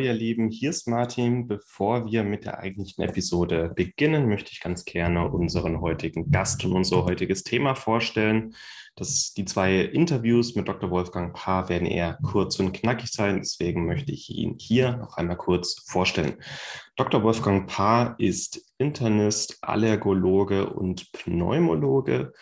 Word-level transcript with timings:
Ihr 0.00 0.12
Lieben, 0.12 0.50
hier 0.50 0.70
ist 0.70 0.88
Martin. 0.88 1.46
Bevor 1.46 2.06
wir 2.06 2.24
mit 2.24 2.44
der 2.44 2.58
eigentlichen 2.58 3.04
Episode 3.04 3.72
beginnen, 3.74 4.28
möchte 4.28 4.52
ich 4.52 4.60
ganz 4.60 4.84
gerne 4.84 5.30
unseren 5.30 5.80
heutigen 5.80 6.30
Gast 6.30 6.64
und 6.64 6.72
unser 6.72 7.04
heutiges 7.04 7.42
Thema 7.42 7.74
vorstellen. 7.74 8.54
Das, 8.96 9.32
die 9.34 9.44
zwei 9.44 9.80
Interviews 9.80 10.54
mit 10.56 10.68
Dr. 10.68 10.90
Wolfgang 10.90 11.34
Paar 11.34 11.68
werden 11.68 11.86
eher 11.86 12.18
kurz 12.22 12.58
und 12.58 12.72
knackig 12.72 13.10
sein, 13.10 13.38
deswegen 13.38 13.86
möchte 13.86 14.12
ich 14.12 14.30
ihn 14.30 14.56
hier 14.58 14.96
noch 14.96 15.16
einmal 15.16 15.36
kurz 15.36 15.84
vorstellen. 15.86 16.34
Dr. 16.96 17.22
Wolfgang 17.22 17.68
Paar 17.68 18.14
ist 18.18 18.72
Internist, 18.78 19.58
Allergologe 19.62 20.70
und 20.70 21.12
Pneumologe. 21.12 22.32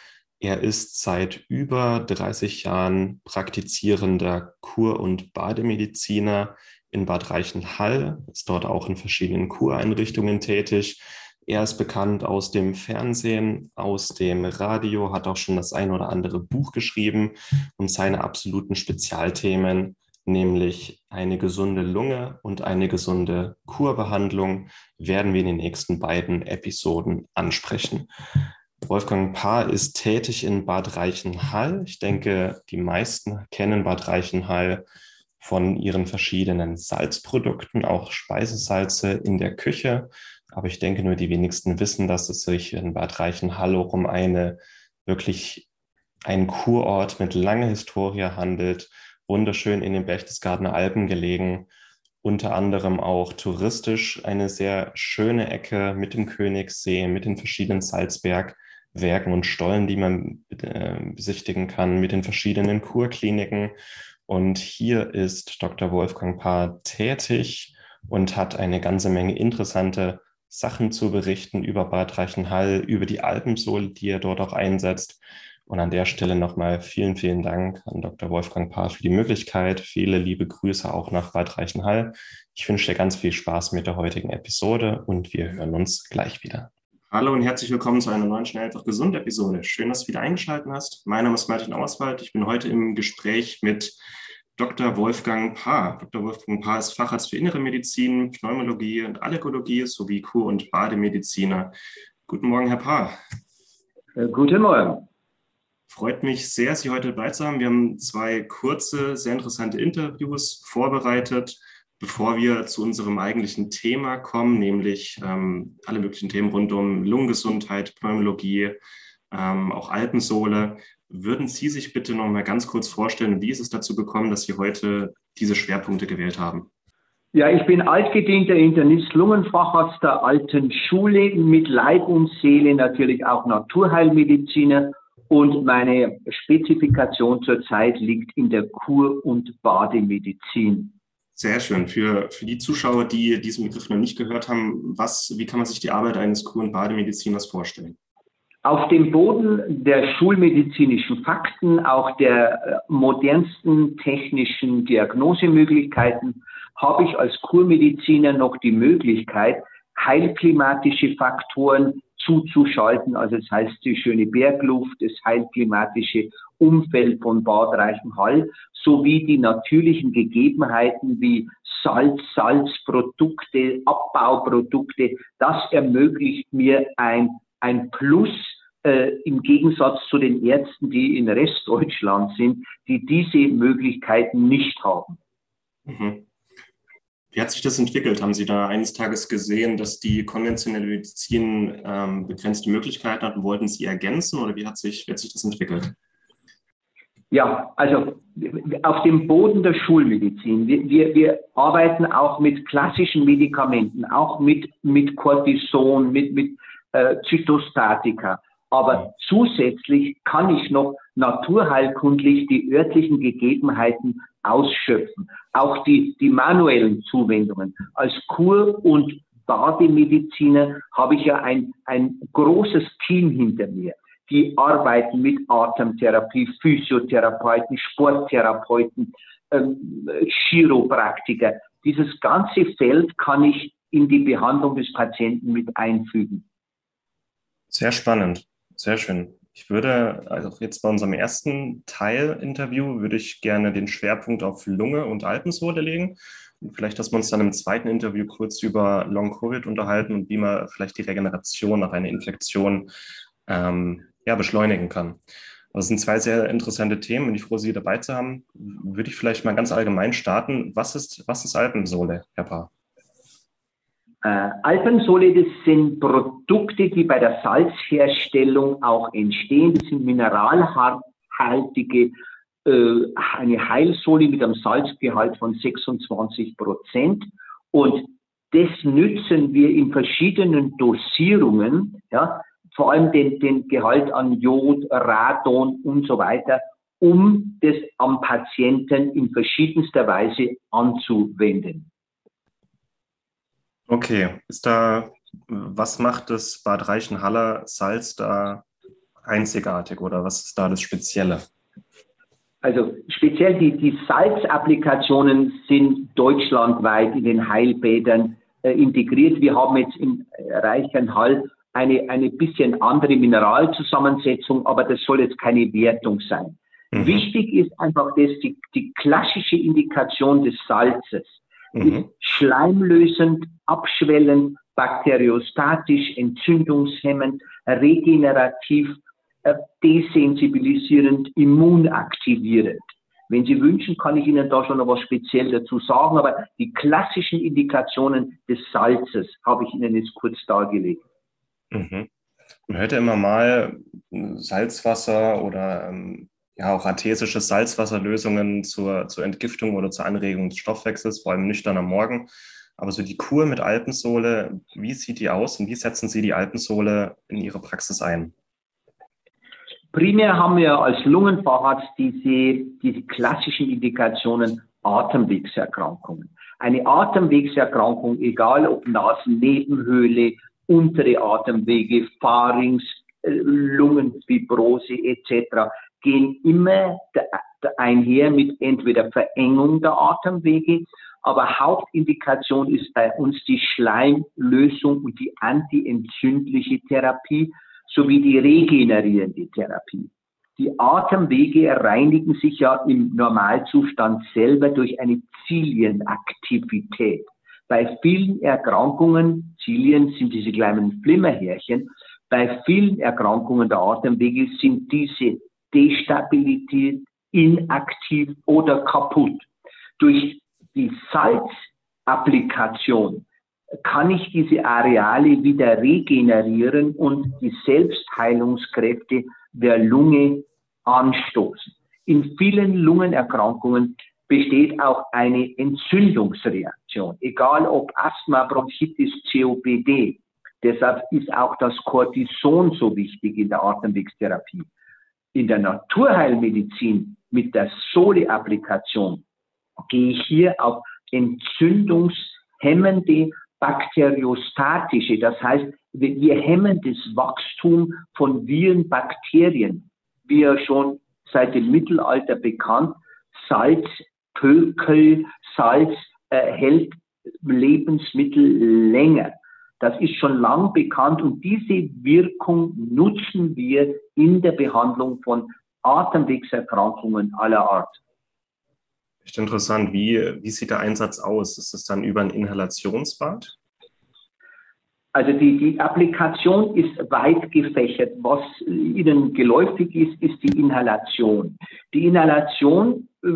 Er 0.41 0.61
ist 0.61 1.01
seit 1.01 1.45
über 1.49 2.01
30 2.01 2.63
Jahren 2.63 3.21
praktizierender 3.25 4.55
Kur- 4.61 5.01
und 5.01 5.33
Bademediziner 5.33 6.57
in 6.91 7.07
Bad 7.07 7.31
Reichenhall, 7.31 8.23
ist 8.33 8.49
dort 8.49 8.65
auch 8.65 8.89
in 8.89 8.97
verschiedenen 8.97 9.49
Kureinrichtungen 9.49 10.41
tätig. 10.41 11.01
Er 11.47 11.63
ist 11.63 11.79
bekannt 11.79 12.25
aus 12.25 12.51
dem 12.51 12.75
Fernsehen, 12.75 13.71
aus 13.75 14.09
dem 14.09 14.45
Radio, 14.45 15.13
hat 15.13 15.27
auch 15.27 15.37
schon 15.37 15.57
das 15.57 15.73
ein 15.73 15.91
oder 15.91 16.11
andere 16.11 16.41
Buch 16.41 16.73
geschrieben 16.73 17.33
und 17.77 17.91
seine 17.91 18.23
absoluten 18.23 18.75
Spezialthemen, 18.75 19.97
nämlich 20.27 21.03
eine 21.09 21.39
gesunde 21.39 21.81
Lunge 21.81 22.39
und 22.43 22.61
eine 22.61 22.89
gesunde 22.89 23.57
Kurbehandlung, 23.65 24.69
werden 24.99 25.33
wir 25.33 25.41
in 25.41 25.47
den 25.47 25.57
nächsten 25.57 25.99
beiden 25.99 26.43
Episoden 26.43 27.27
ansprechen. 27.35 28.09
Wolfgang 28.87 29.35
Paar 29.35 29.71
ist 29.71 29.95
tätig 29.95 30.45
in 30.45 30.67
Bad 30.67 30.97
Reichenhall. 30.97 31.83
Ich 31.87 31.99
denke, 31.99 32.61
die 32.71 32.77
meisten 32.77 33.47
kennen 33.51 33.85
Bad 33.85 34.07
Reichenhall 34.07 34.85
von 35.41 35.77
ihren 35.77 36.07
verschiedenen 36.07 36.77
Salzprodukten, 36.77 37.85
auch 37.85 38.13
Speisesalze 38.13 39.13
in 39.13 39.39
der 39.39 39.57
Küche. 39.57 40.11
Aber 40.51 40.67
ich 40.67 40.79
denke, 40.79 41.03
nur 41.03 41.15
die 41.15 41.31
wenigsten 41.31 41.79
wissen, 41.81 42.09
dass 42.09 42.29
es 42.29 42.43
sich 42.43 42.73
in 42.73 42.95
Bad 42.95 43.21
Reichenhall 43.21 43.77
um 43.77 44.07
eine 44.07 44.59
wirklich 45.07 45.69
einen 46.25 46.47
Kurort 46.47 47.21
mit 47.21 47.35
langer 47.35 47.69
Historie 47.69 48.25
handelt, 48.25 48.91
wunderschön 49.27 49.83
in 49.83 49.93
den 49.93 50.07
Berchtesgadener 50.07 50.75
Alpen 50.75 51.07
gelegen, 51.07 51.69
unter 52.23 52.55
anderem 52.55 52.99
auch 52.99 53.33
touristisch 53.33 54.25
eine 54.25 54.49
sehr 54.49 54.91
schöne 54.95 55.51
Ecke 55.51 55.95
mit 55.95 56.15
dem 56.15 56.27
Königssee, 56.27 57.07
mit 57.07 57.25
den 57.25 57.37
verschiedenen 57.37 57.81
Salzbergwerken 57.81 59.33
und 59.33 59.47
Stollen, 59.47 59.87
die 59.87 59.97
man 59.97 60.45
äh, 60.51 60.97
besichtigen 61.15 61.69
kann, 61.69 62.01
mit 62.01 62.13
den 62.13 62.25
verschiedenen 62.25 62.81
Kurkliniken 62.83 63.71
und 64.29 64.59
hier 64.59 65.15
ist 65.15 65.63
Dr. 65.63 65.91
Wolfgang 65.91 66.39
Paar 66.39 66.83
tätig 66.83 67.75
und 68.11 68.37
hat 68.37 68.57
eine 68.57 68.79
ganze 68.79 69.09
Menge 69.09 69.35
interessante 69.35 70.21
Sachen 70.49 70.93
zu 70.93 71.11
berichten 71.11 71.65
über 71.65 71.87
Bad 71.87 72.19
Reichenhall, 72.19 72.85
über 72.87 73.07
die 73.07 73.23
Alpensohle, 73.23 73.89
die 73.89 74.11
er 74.11 74.19
dort 74.19 74.41
auch 74.41 74.53
einsetzt. 74.53 75.19
Und 75.65 75.81
an 75.81 75.91
der 75.91 76.05
Stelle 76.05 76.35
nochmal 76.35 76.83
vielen, 76.83 77.17
vielen 77.17 77.43
Dank 77.43 77.81
an 77.87 78.03
Dr. 78.03 78.29
Wolfgang 78.29 78.71
Paar 78.71 78.91
für 78.91 79.03
die 79.03 79.09
Möglichkeit. 79.09 79.81
Viele 79.81 80.19
liebe 80.19 80.47
Grüße 80.47 80.93
auch 80.93 81.11
nach 81.11 81.33
Bad 81.33 81.57
Reichenhall. 81.57 82.13
Ich 82.55 82.69
wünsche 82.69 82.93
dir 82.93 82.99
ganz 82.99 83.17
viel 83.17 83.33
Spaß 83.33 83.73
mit 83.73 83.87
der 83.87 83.97
heutigen 83.97 84.29
Episode 84.29 85.05
und 85.07 85.33
wir 85.33 85.53
hören 85.53 85.75
uns 85.75 86.05
gleich 86.05 86.43
wieder. 86.43 86.71
Hallo 87.11 87.33
und 87.33 87.41
herzlich 87.41 87.71
willkommen 87.71 88.03
zu 88.03 88.11
einer 88.11 88.27
neuen 88.27 88.45
Schnell 88.45 88.65
einfach 88.65 88.85
gesund 88.85 89.17
Episode. 89.17 89.65
Schön, 89.65 89.89
dass 89.89 90.03
du 90.03 90.09
wieder 90.09 90.21
eingeschaltet 90.21 90.71
hast. 90.71 91.07
Mein 91.07 91.25
Name 91.25 91.37
ist 91.37 91.49
Martin 91.49 91.73
Auswald. 91.73 92.21
Ich 92.21 92.35
bin 92.35 92.45
heute 92.45 92.69
im 92.69 92.95
Gespräch 92.95 93.61
mit 93.63 93.97
Dr. 94.59 94.95
Wolfgang 94.99 95.57
Paar. 95.57 95.97
Dr. 96.01 96.23
Wolfgang 96.23 96.63
Paar 96.63 96.81
ist 96.81 96.93
Facharzt 96.93 97.31
für 97.31 97.39
Innere 97.39 97.61
Medizin, 97.61 98.31
Pneumologie 98.31 99.05
und 99.05 99.23
Allergologie 99.23 99.87
sowie 99.87 100.21
Kur- 100.21 100.45
und 100.45 100.71
Bademediziner. 100.71 101.73
Guten 102.27 102.49
Morgen, 102.49 102.69
Herr 102.69 102.77
Paar. 102.77 103.19
Äh, 104.15 104.29
guten 104.29 104.61
Morgen. 104.61 105.09
Freut 105.89 106.23
mich 106.23 106.53
sehr, 106.53 106.77
Sie 106.77 106.91
heute 106.91 107.15
dabei 107.15 107.31
zu 107.31 107.47
haben. 107.47 107.59
Wir 107.59 107.69
haben 107.69 107.99
zwei 107.99 108.43
kurze, 108.43 109.17
sehr 109.17 109.33
interessante 109.33 109.81
Interviews 109.81 110.63
vorbereitet 110.67 111.59
bevor 112.01 112.37
wir 112.37 112.67
zu 112.67 112.83
unserem 112.83 113.19
eigentlichen 113.19 113.71
Thema 113.71 114.19
kommen, 114.19 114.59
nämlich 114.59 115.19
ähm, 115.25 115.79
alle 115.87 115.99
möglichen 115.99 116.29
Themen 116.29 116.51
rund 116.51 116.73
um 116.73 117.05
Lungengesundheit, 117.05 117.95
Pneumologie, 117.97 118.73
ähm, 119.33 119.73
auch 119.73 119.91
Alpensohle, 119.91 120.77
würden 121.09 121.49
Sie 121.49 121.69
sich 121.69 121.93
bitte 121.93 122.15
noch 122.15 122.29
mal 122.29 122.45
ganz 122.45 122.67
kurz 122.67 122.89
vorstellen, 122.89 123.41
wie 123.41 123.51
ist 123.51 123.61
es 123.61 123.71
dazu 123.71 123.97
gekommen, 123.97 124.31
dass 124.31 124.43
Sie 124.43 124.55
heute 124.55 125.15
diese 125.39 125.55
Schwerpunkte 125.55 126.07
gewählt 126.07 126.39
haben? 126.39 126.71
Ja, 127.33 127.51
ich 127.51 127.65
bin 127.67 127.83
altgedienter 127.83 128.55
Internist, 128.55 129.13
Lungenfacharzt 129.13 130.03
der 130.03 130.25
alten 130.25 130.73
Schule, 130.73 131.35
mit 131.35 131.69
Leib 131.69 132.07
und 132.09 132.31
Seele 132.41 132.75
natürlich 132.75 133.25
auch 133.27 133.45
Naturheilmediziner 133.47 134.93
und 135.29 135.65
meine 135.65 136.19
Spezifikation 136.31 137.43
zurzeit 137.43 137.99
liegt 138.01 138.35
in 138.37 138.49
der 138.49 138.67
Kur- 138.69 139.25
und 139.27 139.61
Bademedizin. 139.63 140.98
Sehr 141.41 141.61
schön. 141.61 141.87
Für, 141.87 142.29
für 142.33 142.47
die 142.47 142.59
Zuschauer, 142.59 143.05
die 143.05 143.41
diesen 143.41 143.69
Begriff 143.69 143.89
noch 143.89 143.97
nicht 143.97 144.19
gehört 144.19 144.49
haben, 144.49 144.99
was, 144.99 145.33
wie 145.39 145.47
kann 145.47 145.61
man 145.61 145.67
sich 145.67 145.79
die 145.79 145.93
Arbeit 145.93 146.17
eines 146.17 146.45
Kur- 146.45 146.65
und 146.65 146.73
Bademediziners 146.73 147.47
vorstellen? 147.47 147.97
Auf 148.65 148.89
dem 148.89 149.13
Boden 149.13 149.85
der 149.85 150.17
schulmedizinischen 150.17 151.23
Fakten, 151.23 151.79
auch 151.79 152.17
der 152.17 152.55
äh, 152.55 152.79
modernsten 152.89 153.97
technischen 153.99 154.85
Diagnosemöglichkeiten, 154.85 156.43
habe 156.75 157.05
ich 157.05 157.17
als 157.17 157.41
Kurmediziner 157.43 158.33
noch 158.33 158.57
die 158.57 158.73
Möglichkeit, 158.73 159.63
heilklimatische 159.97 161.15
Faktoren 161.15 162.03
zuzuschalten. 162.29 163.17
Also 163.17 163.37
das 163.37 163.51
heißt 163.51 163.85
die 163.85 163.97
schöne 163.97 164.27
Bergluft, 164.27 165.01
das 165.01 165.13
heilklimatische 165.25 166.29
Umfeld 166.59 167.23
von 167.23 167.43
Bad 167.43 167.77
Reichenhall 167.79 168.51
sowie 168.73 169.25
die 169.25 169.39
natürlichen 169.39 170.13
Gegebenheiten 170.13 171.21
wie 171.21 171.49
Salz, 171.83 172.21
Salzprodukte, 172.35 173.81
Abbauprodukte. 173.87 175.17
Das 175.39 175.73
ermöglicht 175.73 176.53
mir 176.53 176.87
ein, 176.97 177.31
ein 177.61 177.91
Plus 177.91 178.31
äh, 178.83 179.13
im 179.25 179.43
Gegensatz 179.43 180.01
zu 180.09 180.19
den 180.19 180.45
Ärzten, 180.45 180.91
die 180.91 181.17
in 181.17 181.29
Restdeutschland 181.29 182.37
sind, 182.37 182.65
die 182.87 183.05
diese 183.07 183.53
Möglichkeiten 183.53 184.49
nicht 184.49 184.79
haben. 184.85 185.19
Mhm. 185.85 186.28
Wie 187.39 187.43
hat 187.43 187.53
sich 187.53 187.63
das 187.63 187.79
entwickelt? 187.79 188.21
Haben 188.21 188.35
Sie 188.35 188.47
da 188.47 188.67
eines 188.67 188.95
Tages 188.95 189.29
gesehen, 189.29 189.77
dass 189.77 190.01
die 190.01 190.25
konventionelle 190.25 190.87
Medizin 190.87 191.83
ähm, 191.85 192.27
begrenzte 192.27 192.69
Möglichkeiten 192.69 193.25
hat 193.25 193.37
und 193.37 193.45
wollten 193.45 193.69
Sie 193.69 193.85
ergänzen 193.85 194.41
oder 194.43 194.57
wie 194.57 194.67
hat 194.67 194.77
sich, 194.77 195.07
wie 195.07 195.13
hat 195.13 195.21
sich 195.21 195.33
das 195.33 195.45
entwickelt? 195.45 195.95
Ja, 197.31 197.73
also 197.77 198.21
auf 198.83 199.05
dem 199.05 199.29
Boden 199.29 199.63
der 199.63 199.75
Schulmedizin. 199.75 200.67
Wir, 200.67 200.89
wir, 200.89 201.15
wir 201.15 201.39
arbeiten 201.55 202.07
auch 202.07 202.41
mit 202.41 202.67
klassischen 202.67 203.25
Medikamenten, 203.25 204.05
auch 204.05 204.41
mit, 204.41 204.69
mit 204.83 205.15
Cortison, 205.15 206.11
mit, 206.11 206.35
mit 206.35 206.59
äh, 206.91 207.19
Zytostatika. 207.29 208.43
Aber 208.71 209.15
zusätzlich 209.29 210.17
kann 210.25 210.57
ich 210.57 210.73
noch 210.73 210.97
naturheilkundlich 211.15 212.49
die 212.49 212.73
örtlichen 212.73 213.21
Gegebenheiten 213.21 214.23
ausschöpfen. 214.49 215.31
Auch 215.53 215.85
die, 215.85 216.17
die 216.21 216.31
manuellen 216.31 217.03
Zuwendungen. 217.03 217.75
Als 217.95 218.13
Kur- 218.29 218.85
und 218.85 219.21
Bademediziner 219.47 220.81
habe 220.93 221.15
ich 221.17 221.25
ja 221.25 221.37
ein, 221.43 221.73
ein 221.85 222.21
großes 222.33 222.85
Team 223.07 223.31
hinter 223.31 223.67
mir 223.67 223.95
die 224.31 224.53
arbeiten 224.57 225.23
mit 225.23 225.39
Atemtherapie, 225.49 226.49
Physiotherapeuten, 226.61 227.79
Sporttherapeuten, 227.79 229.13
ähm, 229.51 230.09
Chiropraktiker. 230.49 231.55
Dieses 231.85 232.19
ganze 232.21 232.67
Feld 232.77 233.17
kann 233.19 233.45
ich 233.45 233.75
in 233.91 234.09
die 234.09 234.19
Behandlung 234.21 234.77
des 234.77 234.93
Patienten 234.93 235.53
mit 235.53 235.75
einfügen. 235.77 236.49
Sehr 237.69 237.93
spannend, 237.93 238.47
sehr 238.77 238.99
schön. 238.99 239.38
Ich 239.59 239.71
würde, 239.71 240.23
also 240.31 240.57
jetzt 240.61 240.83
bei 240.83 240.89
unserem 240.89 241.13
ersten 241.15 241.83
Teil-Interview, 241.85 243.01
würde 243.01 243.17
ich 243.17 243.41
gerne 243.41 243.73
den 243.73 243.89
Schwerpunkt 243.89 244.45
auf 244.45 244.67
Lunge 244.67 245.05
und 245.05 245.25
Alpensohle 245.25 245.81
legen. 245.81 246.17
Und 246.61 246.77
vielleicht, 246.77 246.97
dass 247.01 247.11
wir 247.11 247.17
uns 247.17 247.29
dann 247.29 247.41
im 247.41 247.53
zweiten 247.53 247.89
Interview 247.89 248.25
kurz 248.25 248.63
über 248.63 249.05
Long-Covid 249.11 249.67
unterhalten 249.67 250.13
und 250.13 250.29
wie 250.29 250.37
man 250.37 250.69
vielleicht 250.69 250.97
die 250.97 251.03
Regeneration 251.03 251.81
nach 251.81 251.91
einer 251.91 252.09
Infektion 252.09 252.89
ähm, 253.49 254.05
ja, 254.25 254.37
beschleunigen 254.37 254.89
kann. 254.89 255.17
Das 255.73 255.89
sind 255.89 255.99
zwei 255.99 256.21
sehr 256.21 256.49
interessante 256.49 257.01
Themen 257.01 257.27
und 257.27 257.35
ich 257.35 257.43
froh, 257.43 257.59
Sie 257.59 257.73
dabei 257.73 257.99
zu 257.99 258.15
haben. 258.15 258.47
Würde 258.55 259.11
ich 259.11 259.17
vielleicht 259.17 259.45
mal 259.45 259.57
ganz 259.57 259.73
allgemein 259.73 260.13
starten. 260.13 260.71
Was 260.77 260.95
ist, 260.95 261.25
was 261.27 261.45
ist 261.45 261.57
Alpensohle, 261.57 262.23
Herr 262.35 262.45
Paar? 262.45 262.71
Äh, 264.29 264.51
Alpensohle, 264.63 265.33
das 265.33 265.47
sind 265.65 266.01
Produkte, 266.01 266.91
die 266.91 267.05
bei 267.05 267.19
der 267.19 267.41
Salzherstellung 267.43 268.83
auch 268.83 269.09
entstehen. 269.15 269.73
Das 269.73 269.89
sind 269.89 270.05
mineralhaltige, 270.05 272.11
äh, 272.67 273.01
eine 273.39 273.69
Heilsohle 273.71 274.29
mit 274.29 274.43
einem 274.43 274.53
Salzgehalt 274.55 275.39
von 275.39 275.55
26 275.55 276.59
Prozent. 276.59 277.25
Und 277.71 278.07
das 278.53 278.69
nützen 278.83 279.55
wir 279.55 279.71
in 279.71 279.93
verschiedenen 279.93 280.77
Dosierungen, 280.77 282.03
ja, 282.11 282.43
vor 282.77 282.93
allem 282.93 283.11
den, 283.13 283.41
den 283.41 283.67
Gehalt 283.69 284.13
an 284.13 284.41
Jod, 284.41 284.85
Radon 284.91 285.81
und 285.85 286.07
so 286.07 286.19
weiter, 286.19 286.61
um 286.99 287.59
das 287.63 287.77
am 287.97 288.21
Patienten 288.21 289.13
in 289.13 289.31
verschiedenster 289.31 290.07
Weise 290.07 290.51
anzuwenden. 290.71 291.91
Okay, 293.89 294.29
ist 294.49 294.67
da, 294.67 295.11
was 295.49 295.99
macht 295.99 296.29
das 296.31 296.63
Bad 296.63 296.89
Reichenhaller 296.89 297.63
Salz 297.65 298.15
da 298.15 298.65
einzigartig 299.25 300.01
oder 300.01 300.23
was 300.25 300.45
ist 300.45 300.59
da 300.59 300.69
das 300.69 300.81
Spezielle? 300.81 301.41
Also 302.61 302.95
speziell 303.09 303.59
die, 303.59 303.77
die 303.77 303.99
Salzapplikationen 304.07 305.61
sind 305.69 306.11
deutschlandweit 306.17 307.15
in 307.15 307.25
den 307.25 307.49
Heilbädern 307.49 308.37
äh, 308.63 308.73
integriert. 308.73 309.41
Wir 309.41 309.55
haben 309.55 309.77
jetzt 309.77 309.97
in 309.97 310.27
Reichenhall 310.51 311.45
eine, 311.73 312.11
eine 312.11 312.31
bisschen 312.31 312.83
andere 312.83 313.17
Mineralzusammensetzung, 313.17 314.67
aber 314.67 314.85
das 314.85 315.01
soll 315.05 315.21
jetzt 315.21 315.39
keine 315.39 315.73
Wertung 315.73 316.21
sein. 316.21 316.59
Mhm. 316.91 317.07
Wichtig 317.07 317.55
ist 317.55 317.81
einfach 317.81 318.09
das, 318.17 318.31
die, 318.43 318.59
die 318.75 318.93
klassische 318.95 319.57
Indikation 319.57 320.45
des 320.45 320.55
Salzes 320.67 321.27
mhm. 321.73 322.11
schleimlösend, 322.21 323.47
abschwellend, 323.67 324.57
bakteriostatisch, 324.75 326.17
entzündungshemmend, 326.17 327.43
regenerativ, 327.67 328.89
äh, 329.43 329.55
desensibilisierend, 329.83 331.31
immunaktivierend. 331.37 332.81
Wenn 333.29 333.45
Sie 333.45 333.61
wünschen, 333.61 333.97
kann 333.99 334.17
ich 334.17 334.27
Ihnen 334.27 334.49
da 334.49 334.65
schon 334.65 334.79
noch 334.79 334.87
was 334.87 335.01
speziell 335.01 335.51
dazu 335.51 335.79
sagen, 335.81 336.17
aber 336.17 336.47
die 336.59 336.73
klassischen 336.73 337.41
Indikationen 337.41 338.39
des 338.49 338.59
Salzes 338.73 339.27
habe 339.45 339.65
ich 339.65 339.75
Ihnen 339.75 339.95
jetzt 339.95 340.15
kurz 340.15 340.39
dargelegt. 340.47 341.03
Mhm. 341.71 342.09
Man 342.67 342.79
hört 342.79 342.93
ja 342.93 342.99
immer 342.99 343.17
mal 343.17 343.79
Salzwasser 344.11 345.45
oder 345.45 345.89
ähm, 345.91 346.31
ja 346.59 346.75
auch 346.75 346.85
artesische 346.85 347.41
Salzwasserlösungen 347.41 348.65
zur, 348.65 349.09
zur 349.09 349.25
Entgiftung 349.25 349.77
oder 349.77 349.91
zur 349.91 350.07
Anregung 350.07 350.49
des 350.49 350.59
Stoffwechsels, 350.59 351.23
vor 351.23 351.33
allem 351.33 351.47
nüchtern 351.47 351.77
am 351.77 351.87
Morgen. 351.87 352.29
Aber 352.77 352.93
so 352.93 353.03
die 353.03 353.17
Kur 353.17 353.47
mit 353.47 353.61
Alpensohle, 353.61 354.61
wie 354.75 354.95
sieht 354.95 355.21
die 355.21 355.31
aus 355.31 355.59
und 355.59 355.69
wie 355.69 355.75
setzen 355.75 356.09
Sie 356.09 356.23
die 356.23 356.35
Alpensohle 356.35 357.17
in 357.29 357.39
Ihre 357.39 357.61
Praxis 357.61 358.03
ein? 358.03 358.33
Primär 359.93 360.37
haben 360.37 360.57
wir 360.57 360.79
als 360.79 361.05
Lungenfacharzt 361.05 361.89
diese, 361.97 362.65
diese 362.83 363.03
klassischen 363.03 363.71
Indikationen 363.71 364.61
Atemwegserkrankungen. 364.83 366.29
Eine 366.59 366.87
Atemwegserkrankung, 366.87 368.21
egal 368.21 368.67
ob 368.67 368.87
Nasennebenhöhle, 368.87 370.35
untere 370.67 371.21
Atemwege, 371.21 372.09
Pharynx, 372.21 372.85
äh, 373.23 373.31
Lungenfibrose 373.31 374.95
etc. 375.05 375.71
gehen 376.03 376.41
immer 376.45 376.99
einher 377.77 378.31
mit 378.31 378.61
entweder 378.61 379.11
Verengung 379.11 379.81
der 379.81 380.01
Atemwege, 380.01 380.85
aber 381.23 381.59
Hauptindikation 381.59 382.73
ist 382.73 382.93
bei 382.95 383.13
uns 383.19 383.43
die 383.45 383.59
Schleimlösung 383.59 385.05
und 385.05 385.19
die 385.19 385.35
antientzündliche 385.41 386.81
Therapie 386.89 387.53
sowie 387.89 388.21
die 388.21 388.39
regenerierende 388.39 389.49
Therapie. 389.51 390.09
Die 390.59 390.73
Atemwege 390.79 391.69
reinigen 391.69 392.35
sich 392.35 392.59
ja 392.59 392.77
im 392.87 393.15
Normalzustand 393.15 394.25
selber 394.35 394.71
durch 394.71 394.99
eine 395.01 395.21
Zilienaktivität. 395.47 397.25
Bei 397.69 397.99
vielen 398.03 398.41
Erkrankungen, 398.43 399.57
Zilien 399.65 400.15
sind 400.19 400.33
diese 400.33 400.51
kleinen 400.51 401.01
Flimmerhärchen, 401.03 401.91
bei 402.31 402.61
vielen 402.67 402.99
Erkrankungen 402.99 403.69
der 403.69 403.79
Atemwege 403.79 404.49
sind 404.61 404.91
diese 404.93 405.39
destabilisiert, 405.75 407.03
inaktiv 407.33 408.31
oder 408.47 408.85
kaputt. 408.85 409.39
Durch 409.99 410.41
die 410.75 410.91
Salzapplikation 411.13 413.27
kann 413.83 414.11
ich 414.11 414.31
diese 414.33 414.65
Areale 414.65 415.43
wieder 415.43 415.79
regenerieren 415.79 416.93
und 416.93 417.35
die 417.41 417.55
Selbstheilungskräfte 417.67 419.25
der 419.53 419.79
Lunge 419.79 420.43
anstoßen. 420.85 421.75
In 422.07 422.35
vielen 422.39 422.77
Lungenerkrankungen 422.77 423.97
besteht 424.29 424.81
auch 424.81 425.05
eine 425.13 425.53
Entzündungsreaktion, 425.59 427.19
egal 427.21 427.67
ob 427.67 427.91
Asthma, 427.95 428.45
Bronchitis, 428.45 429.13
COPD. 429.31 430.19
Deshalb 430.63 431.03
ist 431.11 431.33
auch 431.33 431.57
das 431.59 431.77
Cortison 431.85 432.73
so 432.73 432.95
wichtig 432.97 433.39
in 433.39 433.49
der 433.49 433.63
Atemwegstherapie. 433.63 434.63
In 435.39 435.47
der 435.47 435.61
Naturheilmedizin 435.61 437.17
mit 437.31 437.55
der 437.55 437.71
Sole-Applikation 437.93 439.23
gehe 439.89 440.11
ich 440.11 440.21
hier 440.27 440.57
auf 440.59 440.83
entzündungshemmende 441.13 443.31
bakteriostatische, 443.61 445.21
das 445.21 445.41
heißt, 445.41 445.65
wir 445.93 446.43
hemmen 446.43 446.81
das 446.83 446.97
Wachstum 447.15 447.95
von 448.17 448.49
Viren, 448.49 448.89
Bakterien, 448.89 449.89
wie 450.25 450.41
ja 450.41 450.59
schon 450.59 450.99
seit 451.33 451.55
dem 451.55 451.71
Mittelalter 451.71 452.35
bekannt, 452.35 452.97
Salz 453.49 453.87
Pökel, 454.35 455.25
Salz 455.57 455.95
äh, 456.31 456.51
hält 456.51 456.93
Lebensmittel 457.43 458.91
länger. 458.91 459.35
Das 459.81 459.99
ist 460.01 460.17
schon 460.17 460.39
lang 460.39 460.73
bekannt 460.73 461.23
und 461.23 461.41
diese 461.41 461.89
Wirkung 462.03 462.75
nutzen 462.77 463.55
wir 463.55 463.95
in 464.17 464.43
der 464.43 464.53
Behandlung 464.53 465.21
von 465.23 465.49
Atemwegserkrankungen 465.83 467.33
aller 467.35 467.71
Art. 467.71 467.97
Echt 469.25 469.39
interessant. 469.39 469.93
Wie, 469.93 470.17
wie 470.43 470.51
sieht 470.51 470.71
der 470.71 470.81
Einsatz 470.81 471.21
aus? 471.21 471.59
Ist 471.59 471.75
es 471.75 471.85
dann 471.85 472.03
über 472.03 472.21
ein 472.21 472.31
Inhalationsbad? 472.31 473.59
Also 475.19 475.33
die, 475.33 475.59
die 475.59 475.81
Applikation 475.81 476.77
ist 476.77 476.97
weit 477.11 477.51
gefächert. 477.51 478.13
Was 478.21 478.41
Ihnen 478.69 479.35
geläufig 479.35 479.93
ist, 479.93 480.23
ist 480.23 480.41
die 480.45 480.61
Inhalation. 480.61 481.59
Die 481.93 482.07
Inhalation 482.07 483.09
äh, 483.25 483.29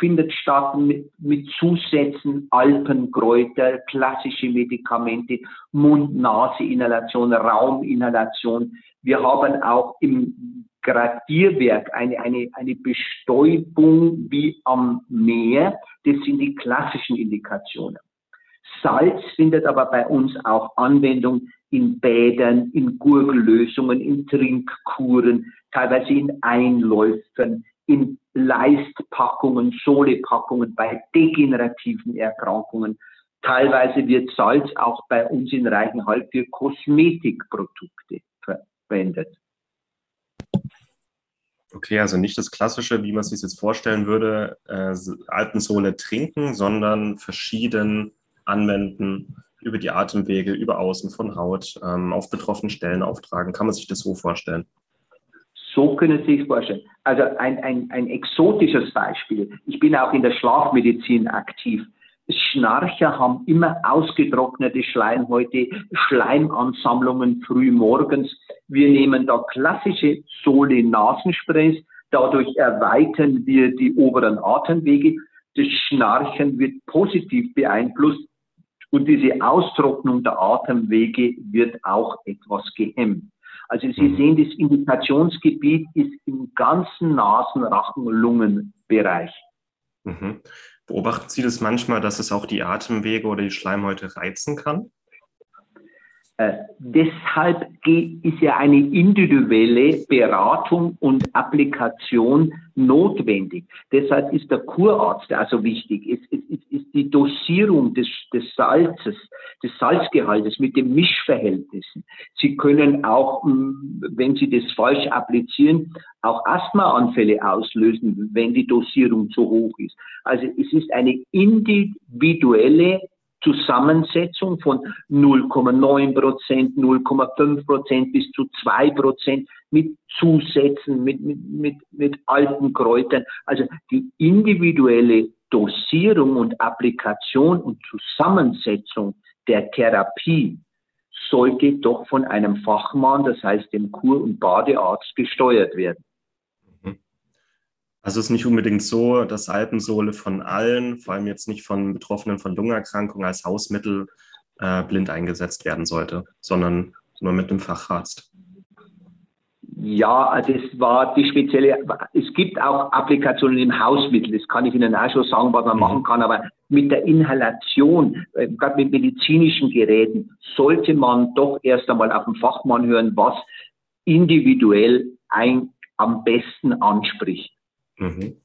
findet 0.00 0.32
statt 0.32 0.76
mit, 0.76 1.12
mit 1.20 1.48
Zusätzen, 1.60 2.48
Alpenkräuter, 2.50 3.78
klassische 3.88 4.48
Medikamente, 4.48 5.38
Mund-Nase-Inhalation, 5.70 7.32
Rauminhalation. 7.32 8.72
Wir 9.02 9.22
haben 9.22 9.62
auch 9.62 9.94
im 10.00 10.66
Gradierwerk 10.82 11.94
eine, 11.94 12.18
eine, 12.18 12.48
eine 12.54 12.74
Bestäubung 12.74 14.26
wie 14.28 14.60
am 14.64 15.02
Meer. 15.08 15.78
Das 16.04 16.16
sind 16.24 16.40
die 16.40 16.56
klassischen 16.56 17.14
Indikationen. 17.14 17.98
Salz 18.82 19.22
findet 19.36 19.66
aber 19.66 19.86
bei 19.86 20.06
uns 20.06 20.32
auch 20.44 20.76
Anwendung 20.76 21.48
in 21.70 22.00
Bädern, 22.00 22.70
in 22.72 22.98
Gurgellösungen, 22.98 24.00
in 24.00 24.26
Trinkkuren, 24.26 25.52
teilweise 25.72 26.12
in 26.12 26.38
Einläufen, 26.42 27.64
in 27.86 28.18
Leistpackungen, 28.34 29.78
Solepackungen 29.84 30.74
bei 30.74 31.02
degenerativen 31.14 32.16
Erkrankungen. 32.16 32.98
Teilweise 33.42 34.06
wird 34.06 34.30
Salz 34.36 34.68
auch 34.76 35.06
bei 35.08 35.26
uns 35.26 35.52
in 35.52 35.66
Reichenhall 35.66 36.28
für 36.30 36.44
Kosmetikprodukte 36.46 38.20
verwendet. 38.42 39.36
Okay, 41.74 42.00
also 42.00 42.16
nicht 42.16 42.38
das 42.38 42.50
Klassische, 42.50 43.02
wie 43.02 43.12
man 43.12 43.20
es 43.20 43.28
sich 43.28 43.42
jetzt 43.42 43.60
vorstellen 43.60 44.06
würde, 44.06 44.58
äh, 44.68 44.94
Alpensohle 45.28 45.96
trinken, 45.96 46.54
sondern 46.54 47.18
verschieden 47.18 48.12
anwenden, 48.48 49.36
über 49.60 49.78
die 49.78 49.90
Atemwege, 49.90 50.52
über 50.52 50.78
Außen 50.78 51.10
von 51.10 51.36
Haut, 51.36 51.74
ähm, 51.84 52.12
auf 52.12 52.30
betroffenen 52.30 52.70
Stellen 52.70 53.02
auftragen. 53.02 53.52
Kann 53.52 53.66
man 53.66 53.74
sich 53.74 53.86
das 53.86 54.00
so 54.00 54.14
vorstellen? 54.14 54.66
So 55.74 55.96
können 55.96 56.24
Sie 56.26 56.38
sich 56.38 56.46
vorstellen. 56.46 56.80
Also 57.04 57.22
ein, 57.38 57.62
ein, 57.62 57.88
ein 57.90 58.08
exotisches 58.08 58.92
Beispiel. 58.92 59.50
Ich 59.66 59.78
bin 59.78 59.94
auch 59.94 60.12
in 60.12 60.22
der 60.22 60.32
Schlafmedizin 60.32 61.28
aktiv. 61.28 61.82
Schnarcher 62.30 63.18
haben 63.18 63.44
immer 63.46 63.80
ausgetrocknete 63.84 64.82
Schleimhäute, 64.82 65.68
Schleimansammlungen 65.92 67.42
früh 67.46 67.70
morgens. 67.70 68.30
Wir 68.68 68.88
nehmen 68.88 69.26
da 69.26 69.42
klassische 69.50 70.22
Sole-Nasensprays. 70.44 71.82
Dadurch 72.10 72.54
erweitern 72.56 73.46
wir 73.46 73.74
die 73.74 73.94
oberen 73.94 74.38
Atemwege. 74.38 75.16
Das 75.56 75.66
Schnarchen 75.66 76.58
wird 76.58 76.74
positiv 76.86 77.54
beeinflusst 77.54 78.27
und 78.90 79.06
diese 79.06 79.40
Austrocknung 79.40 80.22
der 80.22 80.40
Atemwege 80.40 81.36
wird 81.50 81.78
auch 81.84 82.16
etwas 82.24 82.64
gehemmt. 82.74 83.24
Also 83.68 83.86
Sie 83.92 84.00
mhm. 84.00 84.16
sehen, 84.16 84.44
das 84.44 84.54
Indikationsgebiet 84.56 85.86
ist 85.94 86.12
im 86.24 86.50
ganzen 86.54 87.14
Nasen-, 87.14 87.64
Rachen-, 87.64 88.06
Lungenbereich. 88.06 89.30
Mhm. 90.04 90.40
Beobachten 90.86 91.28
Sie 91.28 91.42
das 91.42 91.60
manchmal, 91.60 92.00
dass 92.00 92.18
es 92.18 92.32
auch 92.32 92.46
die 92.46 92.62
Atemwege 92.62 93.26
oder 93.26 93.42
die 93.42 93.50
Schleimhäute 93.50 94.16
reizen 94.16 94.56
kann? 94.56 94.90
Äh, 96.38 96.52
deshalb 96.78 97.66
ist 97.84 98.40
ja 98.40 98.58
eine 98.58 98.76
individuelle 98.76 100.06
Beratung 100.08 100.96
und 101.00 101.24
Applikation 101.34 102.54
notwendig. 102.76 103.64
Deshalb 103.90 104.32
ist 104.32 104.48
der 104.48 104.60
Kurarzt 104.60 105.32
also 105.32 105.64
wichtig. 105.64 106.06
Es, 106.06 106.20
es, 106.30 106.44
es 106.48 106.60
ist 106.70 106.94
die 106.94 107.10
Dosierung 107.10 107.92
des, 107.92 108.06
des 108.32 108.44
Salzes, 108.54 109.16
des 109.64 109.72
Salzgehaltes 109.80 110.60
mit 110.60 110.76
den 110.76 110.94
Mischverhältnissen. 110.94 112.04
Sie 112.36 112.56
können 112.56 113.04
auch, 113.04 113.42
hm, 113.42 114.00
wenn 114.14 114.36
Sie 114.36 114.48
das 114.48 114.70
falsch 114.74 115.08
applizieren, 115.08 115.92
auch 116.22 116.46
Asthmaanfälle 116.46 117.42
auslösen, 117.42 118.30
wenn 118.32 118.54
die 118.54 118.66
Dosierung 118.66 119.28
zu 119.30 119.42
hoch 119.42 119.76
ist. 119.78 119.96
Also 120.22 120.46
es 120.56 120.72
ist 120.72 120.92
eine 120.92 121.20
individuelle 121.32 123.00
Zusammensetzung 123.42 124.58
von 124.60 124.80
0,9 125.10 126.14
Prozent, 126.14 126.76
0,5 126.76 127.64
Prozent 127.66 128.12
bis 128.12 128.30
zu 128.32 128.46
2 128.62 128.90
Prozent 128.90 129.48
mit 129.70 129.96
Zusätzen, 130.18 131.04
mit, 131.04 131.20
mit, 131.20 131.38
mit, 131.44 131.76
mit 131.92 132.18
alten 132.26 132.72
Kräutern. 132.72 133.24
Also 133.46 133.64
die 133.90 134.10
individuelle 134.18 135.28
Dosierung 135.50 136.36
und 136.36 136.60
Applikation 136.60 137.60
und 137.60 137.78
Zusammensetzung 137.86 139.14
der 139.46 139.70
Therapie 139.70 140.58
sollte 141.30 141.72
doch 141.74 142.06
von 142.08 142.24
einem 142.24 142.56
Fachmann, 142.56 143.24
das 143.24 143.42
heißt 143.42 143.72
dem 143.72 143.90
Kur- 143.92 144.22
und 144.22 144.38
Badearzt, 144.40 145.14
gesteuert 145.16 145.74
werden. 145.76 146.02
Also 148.08 148.20
es 148.20 148.26
ist 148.28 148.30
nicht 148.30 148.46
unbedingt 148.46 148.80
so, 148.80 149.24
dass 149.24 149.50
Alpensohle 149.50 150.14
von 150.14 150.40
allen, 150.40 150.98
vor 150.98 151.12
allem 151.12 151.26
jetzt 151.26 151.46
nicht 151.46 151.66
von 151.66 151.92
Betroffenen 151.92 152.38
von 152.38 152.56
Lungenerkrankungen 152.56 153.26
als 153.26 153.44
Hausmittel 153.44 154.06
äh, 154.60 154.82
blind 154.84 155.10
eingesetzt 155.10 155.66
werden 155.66 155.84
sollte, 155.84 156.24
sondern 156.40 156.94
nur 157.20 157.34
mit 157.34 157.50
einem 157.50 157.60
Facharzt. 157.60 158.32
Ja, 159.82 160.40
das 160.40 160.62
war 160.78 161.14
die 161.16 161.28
spezielle, 161.28 161.84
es 162.14 162.32
gibt 162.32 162.58
auch 162.58 162.90
Applikationen 162.92 163.58
im 163.58 163.78
Hausmittel, 163.78 164.38
das 164.38 164.48
kann 164.48 164.64
ich 164.64 164.74
Ihnen 164.74 164.94
auch 164.94 165.10
schon 165.10 165.24
sagen, 165.24 165.52
was 165.52 165.66
man 165.66 165.76
mhm. 165.76 165.80
machen 165.80 166.02
kann, 166.02 166.22
aber 166.22 166.44
mit 166.70 166.90
der 166.90 167.04
Inhalation, 167.04 168.24
äh, 168.32 168.48
gerade 168.48 168.76
mit 168.76 168.90
medizinischen 168.90 169.68
Geräten, 169.68 170.30
sollte 170.56 170.94
man 170.94 171.34
doch 171.34 171.58
erst 171.62 171.90
einmal 171.90 172.10
auf 172.10 172.24
den 172.24 172.36
Fachmann 172.36 172.86
hören, 172.86 173.12
was 173.16 173.34
individuell 174.06 175.12
ein, 175.28 175.74
am 175.98 176.24
besten 176.24 176.72
anspricht. 176.80 177.52
Mhm. 177.98 178.36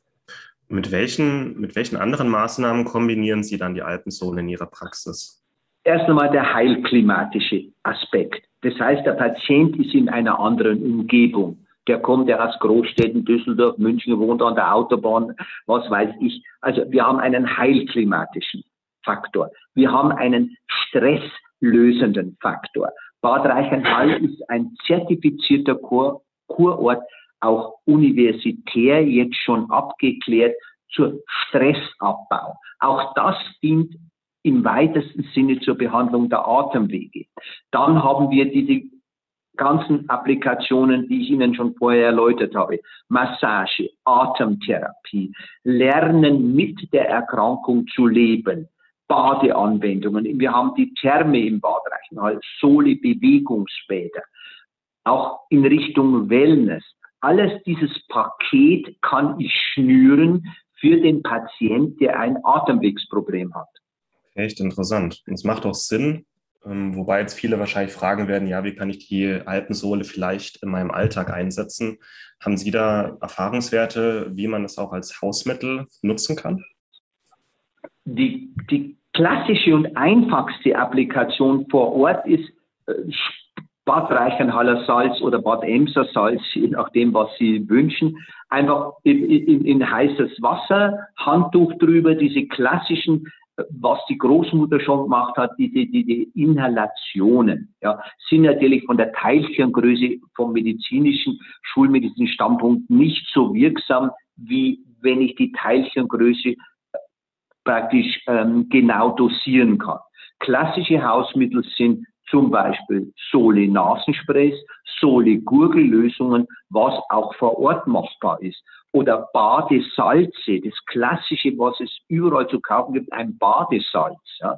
Mit 0.67 0.91
welchen, 0.91 1.59
mit 1.59 1.75
welchen 1.75 1.97
anderen 1.97 2.29
Maßnahmen 2.29 2.85
kombinieren 2.85 3.43
Sie 3.43 3.57
dann 3.57 3.75
die 3.75 3.81
Alpensohle 3.81 4.41
in 4.41 4.49
Ihrer 4.49 4.65
Praxis? 4.65 5.43
Erst 5.83 6.05
einmal 6.09 6.31
der 6.31 6.53
heilklimatische 6.53 7.65
Aspekt. 7.83 8.47
Das 8.61 8.73
heißt, 8.79 9.05
der 9.05 9.13
Patient 9.13 9.77
ist 9.77 9.93
in 9.93 10.09
einer 10.09 10.39
anderen 10.39 10.81
Umgebung. 10.81 11.65
Der 11.87 11.99
kommt 11.99 12.29
ja 12.29 12.39
aus 12.43 12.57
Großstädten, 12.59 13.25
Düsseldorf, 13.25 13.77
München, 13.77 14.17
wohnt 14.17 14.41
an 14.41 14.55
der 14.55 14.73
Autobahn, 14.73 15.35
was 15.65 15.89
weiß 15.89 16.11
ich. 16.21 16.41
Also 16.61 16.89
wir 16.89 17.05
haben 17.05 17.19
einen 17.19 17.57
heilklimatischen 17.57 18.63
Faktor. 19.03 19.51
Wir 19.75 19.91
haben 19.91 20.13
einen 20.13 20.55
stresslösenden 20.67 22.37
Faktor. 22.41 22.89
Bad 23.21 23.45
Reichenhall 23.45 24.23
ist 24.23 24.49
ein 24.49 24.75
zertifizierter 24.87 25.75
Kur 25.75 26.21
Kurort 26.47 27.03
auch 27.43 27.79
universitär 27.85 29.05
jetzt 29.05 29.35
schon 29.37 29.69
abgeklärt 29.69 30.55
zur 30.89 31.19
Stressabbau. 31.27 32.55
Auch 32.79 33.13
das 33.15 33.35
dient 33.61 33.95
im 34.43 34.63
weitesten 34.63 35.23
Sinne 35.33 35.59
zur 35.59 35.75
Behandlung 35.75 36.29
der 36.29 36.47
Atemwege. 36.47 37.25
Dann 37.71 38.03
haben 38.03 38.29
wir 38.29 38.51
diese 38.51 38.87
ganzen 39.55 40.09
Applikationen, 40.09 41.07
die 41.07 41.21
ich 41.21 41.29
Ihnen 41.29 41.55
schon 41.55 41.75
vorher 41.75 42.07
erläutert 42.07 42.55
habe. 42.55 42.79
Massage, 43.07 43.89
Atemtherapie, 44.03 45.31
Lernen 45.63 46.55
mit 46.55 46.91
der 46.91 47.07
Erkrankung 47.09 47.85
zu 47.87 48.07
leben, 48.07 48.67
Badeanwendungen. 49.07 50.39
Wir 50.39 50.51
haben 50.51 50.73
die 50.75 50.93
Therme 50.95 51.39
im 51.45 51.59
Badreich, 51.61 52.39
Sole 52.59 52.95
Bewegungsbäder. 52.95 54.23
Auch 55.03 55.41
in 55.49 55.65
Richtung 55.65 56.29
Wellness. 56.29 56.83
Alles 57.23 57.63
dieses 57.63 58.05
Paket 58.09 59.01
kann 59.01 59.39
ich 59.39 59.53
schnüren 59.71 60.45
für 60.81 60.99
den 60.99 61.23
Patient, 61.23 61.97
der 62.01 62.19
ein 62.19 62.35
Atemwegsproblem 62.43 63.55
hat. 63.55 63.69
Echt 64.35 64.59
interessant. 64.59 65.23
Und 65.25 65.35
es 65.35 65.45
macht 65.45 65.65
auch 65.65 65.73
Sinn, 65.73 66.25
ähm, 66.65 66.97
wobei 66.97 67.21
jetzt 67.21 67.39
viele 67.39 67.57
wahrscheinlich 67.59 67.93
fragen 67.93 68.27
werden, 68.27 68.49
ja, 68.49 68.65
wie 68.65 68.75
kann 68.75 68.89
ich 68.89 69.07
die 69.07 69.39
Alpensohle 69.45 70.03
vielleicht 70.03 70.61
in 70.63 70.69
meinem 70.69 70.91
Alltag 70.91 71.31
einsetzen? 71.31 71.97
Haben 72.41 72.57
Sie 72.57 72.71
da 72.71 73.17
Erfahrungswerte, 73.21 74.31
wie 74.33 74.49
man 74.49 74.65
es 74.65 74.77
auch 74.77 74.91
als 74.91 75.21
Hausmittel 75.21 75.87
nutzen 76.01 76.35
kann? 76.35 76.65
Die, 78.03 78.53
die 78.69 78.97
klassische 79.13 79.73
und 79.73 79.95
einfachste 79.95 80.77
Applikation 80.77 81.69
vor 81.69 81.93
Ort 81.93 82.27
ist 82.27 82.49
äh, 82.87 82.93
Bad 83.85 84.09
Reichenhaller 84.11 84.85
Salz 84.85 85.19
oder 85.21 85.41
Bad 85.41 85.63
Emser 85.63 86.05
Salz, 86.13 86.41
je 86.53 86.67
nachdem, 86.67 87.13
was 87.13 87.29
Sie 87.37 87.67
wünschen. 87.69 88.17
Einfach 88.49 88.93
in, 89.03 89.25
in, 89.29 89.65
in 89.65 89.91
heißes 89.91 90.41
Wasser, 90.41 90.99
Handtuch 91.17 91.73
drüber, 91.79 92.15
diese 92.15 92.47
klassischen, 92.47 93.27
was 93.69 93.99
die 94.07 94.17
Großmutter 94.17 94.79
schon 94.79 95.03
gemacht 95.03 95.35
hat, 95.37 95.51
diese, 95.57 95.85
diese 95.85 96.29
Inhalationen, 96.33 97.73
ja, 97.81 98.01
sind 98.29 98.43
natürlich 98.43 98.83
von 98.85 98.97
der 98.97 99.11
Teilchengröße 99.13 100.17
vom 100.35 100.53
medizinischen, 100.53 101.39
schulmedizinischen 101.61 102.33
Standpunkt 102.33 102.89
nicht 102.89 103.27
so 103.33 103.53
wirksam, 103.53 104.11
wie 104.37 104.79
wenn 105.01 105.21
ich 105.21 105.35
die 105.35 105.51
Teilchengröße 105.51 106.55
praktisch 107.63 108.21
ähm, 108.27 108.67
genau 108.69 109.11
dosieren 109.11 109.77
kann. 109.77 109.99
Klassische 110.39 111.03
Hausmittel 111.03 111.63
sind 111.77 112.05
zum 112.33 112.49
Beispiel 112.49 113.13
Sole-Nasensprays, 113.29 114.55
Sole-Gurgellösungen, 114.99 116.47
was 116.71 116.95
auch 117.09 117.35
vor 117.35 117.59
Ort 117.59 117.85
machbar 117.85 118.41
ist. 118.41 118.59
Oder 118.91 119.29
Badesalze, 119.33 120.59
das 120.63 120.73
klassische, 120.87 121.55
was 121.59 121.79
es 121.79 121.95
überall 122.07 122.47
zu 122.47 122.59
kaufen 122.59 122.95
gibt, 122.95 123.13
ein 123.13 123.37
Badesalz. 123.37 124.17
Ja. 124.39 124.57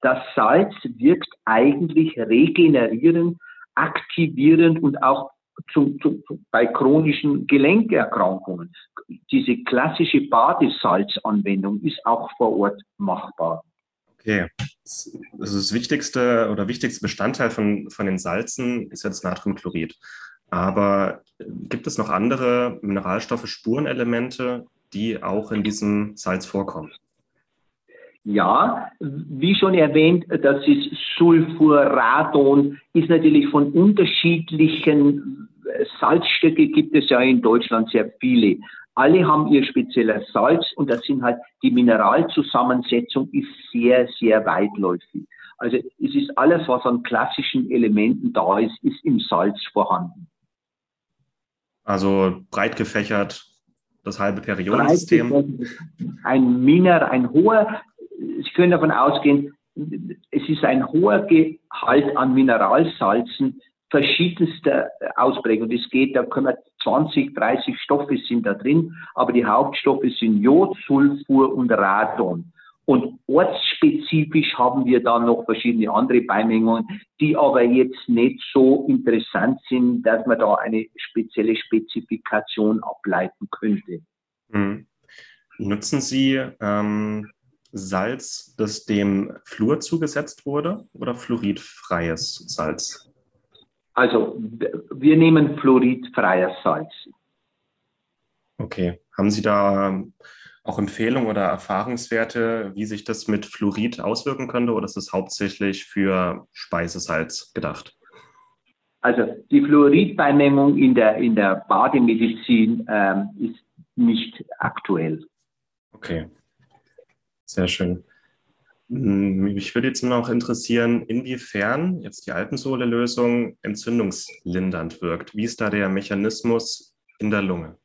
Das 0.00 0.18
Salz 0.34 0.72
wirkt 0.96 1.28
eigentlich 1.44 2.16
regenerierend, 2.16 3.36
aktivierend 3.74 4.82
und 4.82 5.02
auch 5.02 5.30
zum, 5.74 6.00
zum, 6.00 6.22
bei 6.50 6.64
chronischen 6.64 7.46
Gelenkerkrankungen. 7.46 8.72
Diese 9.30 9.62
klassische 9.64 10.22
Badesalzanwendung 10.22 11.80
ist 11.82 12.00
auch 12.06 12.30
vor 12.38 12.56
Ort 12.56 12.80
machbar. 12.96 13.62
Okay. 14.20 14.46
Also 15.38 15.56
das 15.56 15.72
wichtigste 15.72 16.48
oder 16.50 16.68
wichtigste 16.68 17.00
Bestandteil 17.00 17.50
von, 17.50 17.90
von 17.90 18.06
den 18.06 18.18
Salzen 18.18 18.90
ist 18.90 19.04
ja 19.04 19.10
das 19.10 19.22
Natriumchlorid. 19.22 19.96
Aber 20.50 21.22
gibt 21.38 21.86
es 21.86 21.96
noch 21.96 22.10
andere 22.10 22.78
Mineralstoffe, 22.82 23.46
Spurenelemente, 23.46 24.66
die 24.92 25.22
auch 25.22 25.52
in 25.52 25.62
diesem 25.62 26.16
Salz 26.16 26.44
vorkommen? 26.44 26.92
Ja, 28.24 28.90
wie 29.00 29.54
schon 29.54 29.74
erwähnt, 29.74 30.26
das 30.28 30.66
ist 30.66 30.90
Sulfuradon, 31.16 32.78
ist 32.92 33.08
natürlich 33.08 33.48
von 33.48 33.72
unterschiedlichen 33.72 35.48
Salzstücke 36.00 36.68
gibt 36.68 36.94
es 36.94 37.08
ja 37.08 37.20
in 37.20 37.40
Deutschland 37.40 37.90
sehr 37.90 38.12
viele. 38.20 38.58
Alle 39.00 39.26
haben 39.26 39.46
ihr 39.46 39.64
spezielles 39.64 40.30
Salz 40.30 40.62
und 40.76 40.90
das 40.90 41.00
sind 41.06 41.22
halt, 41.22 41.38
die 41.62 41.70
Mineralzusammensetzung 41.70 43.30
ist 43.32 43.48
sehr, 43.72 44.06
sehr 44.18 44.44
weitläufig. 44.44 45.26
Also 45.56 45.78
es 45.78 46.14
ist 46.14 46.36
alles, 46.36 46.68
was 46.68 46.84
an 46.84 47.02
klassischen 47.02 47.70
Elementen 47.70 48.34
da 48.34 48.58
ist, 48.58 48.76
ist 48.82 49.02
im 49.02 49.18
Salz 49.20 49.56
vorhanden. 49.72 50.26
Also 51.82 52.42
breit 52.50 52.76
gefächert, 52.76 53.42
das 54.04 54.20
halbe 54.20 54.42
Periodensystem. 54.42 55.66
Ein 56.22 56.62
Miner, 56.62 57.10
ein 57.10 57.30
hoher, 57.30 57.80
Sie 58.18 58.50
können 58.54 58.72
davon 58.72 58.90
ausgehen, 58.90 59.54
es 60.30 60.46
ist 60.46 60.62
ein 60.62 60.86
hoher 60.86 61.20
Gehalt 61.20 62.14
an 62.18 62.34
Mineralsalzen 62.34 63.62
verschiedenster 63.88 64.90
Ausprägung. 65.16 65.70
Das 65.70 65.88
geht, 65.88 66.14
da 66.14 66.24
können 66.24 66.48
wir 66.48 66.58
20, 66.82 67.34
30 67.34 67.78
Stoffe 67.80 68.16
sind 68.28 68.46
da 68.46 68.54
drin, 68.54 68.94
aber 69.14 69.32
die 69.32 69.44
Hauptstoffe 69.44 70.04
sind 70.18 70.42
Jod, 70.42 70.76
Sulfur 70.86 71.54
und 71.54 71.70
Radon. 71.70 72.52
Und 72.86 73.20
ortsspezifisch 73.28 74.54
haben 74.54 74.84
wir 74.84 75.02
da 75.02 75.20
noch 75.20 75.44
verschiedene 75.44 75.92
andere 75.92 76.22
Beimengungen, 76.22 76.88
die 77.20 77.36
aber 77.36 77.62
jetzt 77.62 78.08
nicht 78.08 78.42
so 78.52 78.86
interessant 78.88 79.60
sind, 79.68 80.02
dass 80.02 80.26
man 80.26 80.38
da 80.38 80.54
eine 80.54 80.86
spezielle 80.96 81.54
Spezifikation 81.54 82.82
ableiten 82.82 83.48
könnte. 83.50 84.00
Mhm. 84.48 84.86
Nutzen 85.58 86.00
Sie 86.00 86.40
ähm, 86.60 87.30
Salz, 87.72 88.54
das 88.56 88.86
dem 88.86 89.36
Fluor 89.44 89.80
zugesetzt 89.80 90.46
wurde 90.46 90.88
oder 90.92 91.14
fluoridfreies 91.14 92.36
Salz? 92.48 93.09
Also 93.94 94.36
wir 94.38 95.16
nehmen 95.16 95.58
fluoridfreies 95.58 96.52
Salz. 96.62 96.92
Okay. 98.58 99.00
Haben 99.16 99.30
Sie 99.30 99.42
da 99.42 100.02
auch 100.62 100.78
Empfehlungen 100.78 101.28
oder 101.28 101.42
Erfahrungswerte, 101.42 102.72
wie 102.74 102.84
sich 102.84 103.04
das 103.04 103.28
mit 103.28 103.46
Fluorid 103.46 104.00
auswirken 104.00 104.48
könnte 104.48 104.72
oder 104.72 104.84
ist 104.84 104.96
es 104.96 105.12
hauptsächlich 105.12 105.84
für 105.84 106.46
Speisesalz 106.52 107.52
gedacht? 107.52 107.96
Also 109.00 109.26
die 109.50 109.62
Fluoridbeimengung 109.62 110.76
in 110.76 110.94
der, 110.94 111.16
in 111.16 111.34
der 111.34 111.64
Bademedizin 111.68 112.86
ähm, 112.88 113.30
ist 113.38 113.64
nicht 113.96 114.44
aktuell. 114.58 115.26
Okay, 115.92 116.28
sehr 117.46 117.66
schön. 117.66 118.04
Hm, 118.90 119.54
mich 119.54 119.74
würde 119.74 119.88
jetzt 119.88 120.02
noch 120.02 120.28
interessieren, 120.28 121.02
inwiefern 121.02 122.00
jetzt 122.00 122.26
die 122.26 122.32
Alpensohle-Lösung 122.32 123.56
entzündungslindernd 123.62 125.00
wirkt. 125.00 125.34
Wie 125.34 125.44
ist 125.44 125.60
da 125.60 125.70
der 125.70 125.88
Mechanismus 125.88 126.94
in 127.20 127.30
der 127.30 127.42
Lunge? 127.42 127.76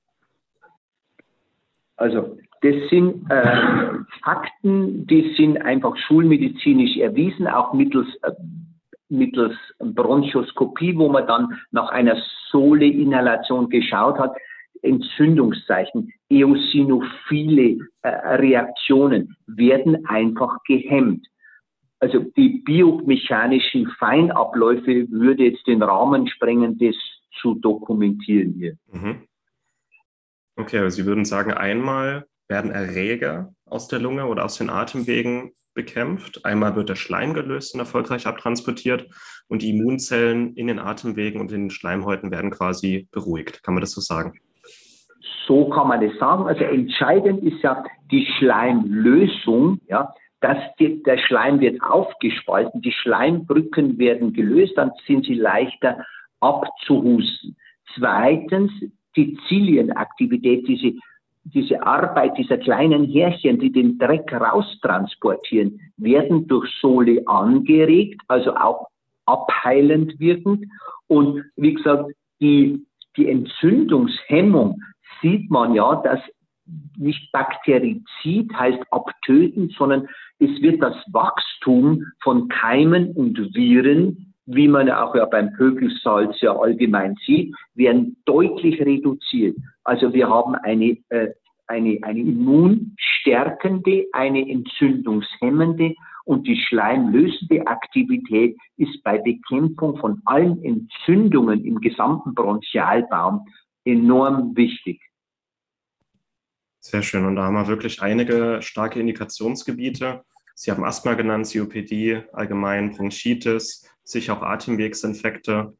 Also 1.97 2.37
das 2.61 2.75
sind 2.89 3.29
äh, 3.29 3.89
Fakten, 4.23 5.05
die 5.05 5.35
sind 5.37 5.61
einfach 5.61 5.95
schulmedizinisch 6.07 6.97
erwiesen, 6.97 7.47
auch 7.47 7.73
mittels, 7.73 8.07
äh, 8.23 8.31
mittels 9.09 9.53
Bronchoskopie, 9.77 10.97
wo 10.97 11.09
man 11.09 11.27
dann 11.27 11.59
nach 11.71 11.89
einer 11.89 12.17
Sohle-Inhalation 12.49 13.69
geschaut 13.69 14.17
hat. 14.17 14.35
Entzündungszeichen, 14.85 16.13
eosinophile 16.29 17.77
äh, 18.01 18.09
Reaktionen 18.09 19.35
werden 19.47 20.05
einfach 20.05 20.63
gehemmt. 20.65 21.27
Also 21.99 22.19
die 22.37 22.61
biomechanischen 22.65 23.87
Feinabläufe 23.97 25.09
würde 25.09 25.45
jetzt 25.45 25.65
den 25.65 25.81
Rahmen 25.81 26.27
sprengen, 26.27 26.77
das 26.77 26.95
zu 27.41 27.55
dokumentieren 27.55 28.53
hier. 28.53 28.77
Mhm. 28.91 29.23
Okay, 30.57 30.79
aber 30.79 30.91
Sie 30.91 31.05
würden 31.05 31.25
sagen, 31.25 31.51
einmal 31.51 32.25
werden 32.47 32.71
Erreger 32.71 33.53
aus 33.65 33.87
der 33.87 33.99
Lunge 33.99 34.27
oder 34.27 34.45
aus 34.45 34.57
den 34.57 34.69
Atemwegen 34.69 35.51
bekämpft. 35.73 36.45
Einmal 36.45 36.75
wird 36.75 36.89
der 36.89 36.95
Schleim 36.95 37.33
gelöst 37.33 37.73
und 37.73 37.79
erfolgreich 37.79 38.27
abtransportiert 38.27 39.09
und 39.47 39.61
die 39.61 39.69
Immunzellen 39.69 40.55
in 40.55 40.67
den 40.67 40.79
Atemwegen 40.79 41.41
und 41.41 41.51
in 41.51 41.63
den 41.63 41.69
Schleimhäuten 41.69 42.31
werden 42.31 42.51
quasi 42.51 43.07
beruhigt. 43.11 43.63
Kann 43.63 43.73
man 43.73 43.81
das 43.81 43.91
so 43.91 44.01
sagen? 44.01 44.39
So 45.47 45.69
kann 45.69 45.87
man 45.87 46.01
das 46.01 46.17
sagen. 46.19 46.45
Also 46.47 46.63
entscheidend 46.63 47.43
ist 47.43 47.61
ja 47.61 47.83
die 48.11 48.25
Schleimlösung, 48.37 49.79
ja, 49.87 50.13
dass 50.41 50.57
die, 50.79 51.01
der 51.03 51.17
Schleim 51.17 51.59
wird 51.59 51.81
aufgespalten, 51.81 52.81
die 52.81 52.91
Schleimbrücken 52.91 53.97
werden 53.97 54.33
gelöst, 54.33 54.73
dann 54.77 54.91
sind 55.07 55.25
sie 55.25 55.35
leichter 55.35 56.05
abzuhusten. 56.39 57.55
Zweitens, 57.95 58.71
die 59.15 59.37
Zilienaktivität, 59.47 60.67
diese, 60.67 60.93
diese 61.45 61.81
Arbeit 61.81 62.37
dieser 62.37 62.57
kleinen 62.57 63.05
Härchen, 63.05 63.59
die 63.59 63.71
den 63.71 63.97
Dreck 63.97 64.31
raustransportieren, 64.33 65.79
werden 65.97 66.47
durch 66.47 66.69
Sohle 66.81 67.23
angeregt, 67.27 68.21
also 68.27 68.55
auch 68.55 68.87
abheilend 69.25 70.19
wirkend. 70.19 70.65
Und 71.07 71.43
wie 71.55 71.73
gesagt, 71.73 72.11
die, 72.39 72.85
die 73.17 73.29
Entzündungshemmung 73.29 74.81
sieht 75.21 75.49
man 75.49 75.73
ja, 75.73 75.95
dass 75.97 76.19
nicht 76.97 77.31
Bakterizid 77.31 78.51
heißt 78.53 78.83
abtöten, 78.91 79.69
sondern 79.77 80.07
es 80.39 80.49
wird 80.61 80.81
das 80.81 80.95
Wachstum 81.11 82.03
von 82.23 82.47
Keimen 82.49 83.11
und 83.11 83.37
Viren 83.53 84.33
wie 84.45 84.67
man 84.67 84.89
auch 84.89 85.15
ja 85.15 85.25
beim 85.25 85.53
Pökelsalz 85.53 86.39
ja 86.41 86.55
allgemein 86.55 87.15
sieht, 87.25 87.55
werden 87.73 88.17
deutlich 88.25 88.79
reduziert. 88.79 89.57
Also 89.83 90.13
wir 90.13 90.29
haben 90.29 90.55
eine, 90.55 90.97
äh, 91.09 91.29
eine, 91.67 91.97
eine 92.03 92.19
immunstärkende, 92.19 94.05
eine 94.13 94.47
entzündungshemmende 94.49 95.95
und 96.25 96.47
die 96.47 96.57
schleimlösende 96.57 97.65
Aktivität 97.67 98.55
ist 98.77 99.03
bei 99.03 99.17
Bekämpfung 99.17 99.97
von 99.97 100.21
allen 100.25 100.63
Entzündungen 100.63 101.65
im 101.65 101.79
gesamten 101.81 102.33
Bronchialbaum 102.35 103.47
enorm 103.85 104.55
wichtig. 104.55 105.01
Sehr 106.79 107.01
schön. 107.01 107.25
Und 107.25 107.35
da 107.35 107.45
haben 107.45 107.55
wir 107.55 107.67
wirklich 107.67 108.01
einige 108.01 108.59
starke 108.61 108.99
Indikationsgebiete. 108.99 110.23
Sie 110.53 110.71
haben 110.71 110.83
Asthma 110.83 111.13
genannt, 111.15 111.49
COPD, 111.51 112.23
allgemein 112.31 112.91
Bronchitis, 112.91 113.89
sicher 114.03 114.37
auch 114.37 114.41
Atemwegsinfekte, 114.41 115.75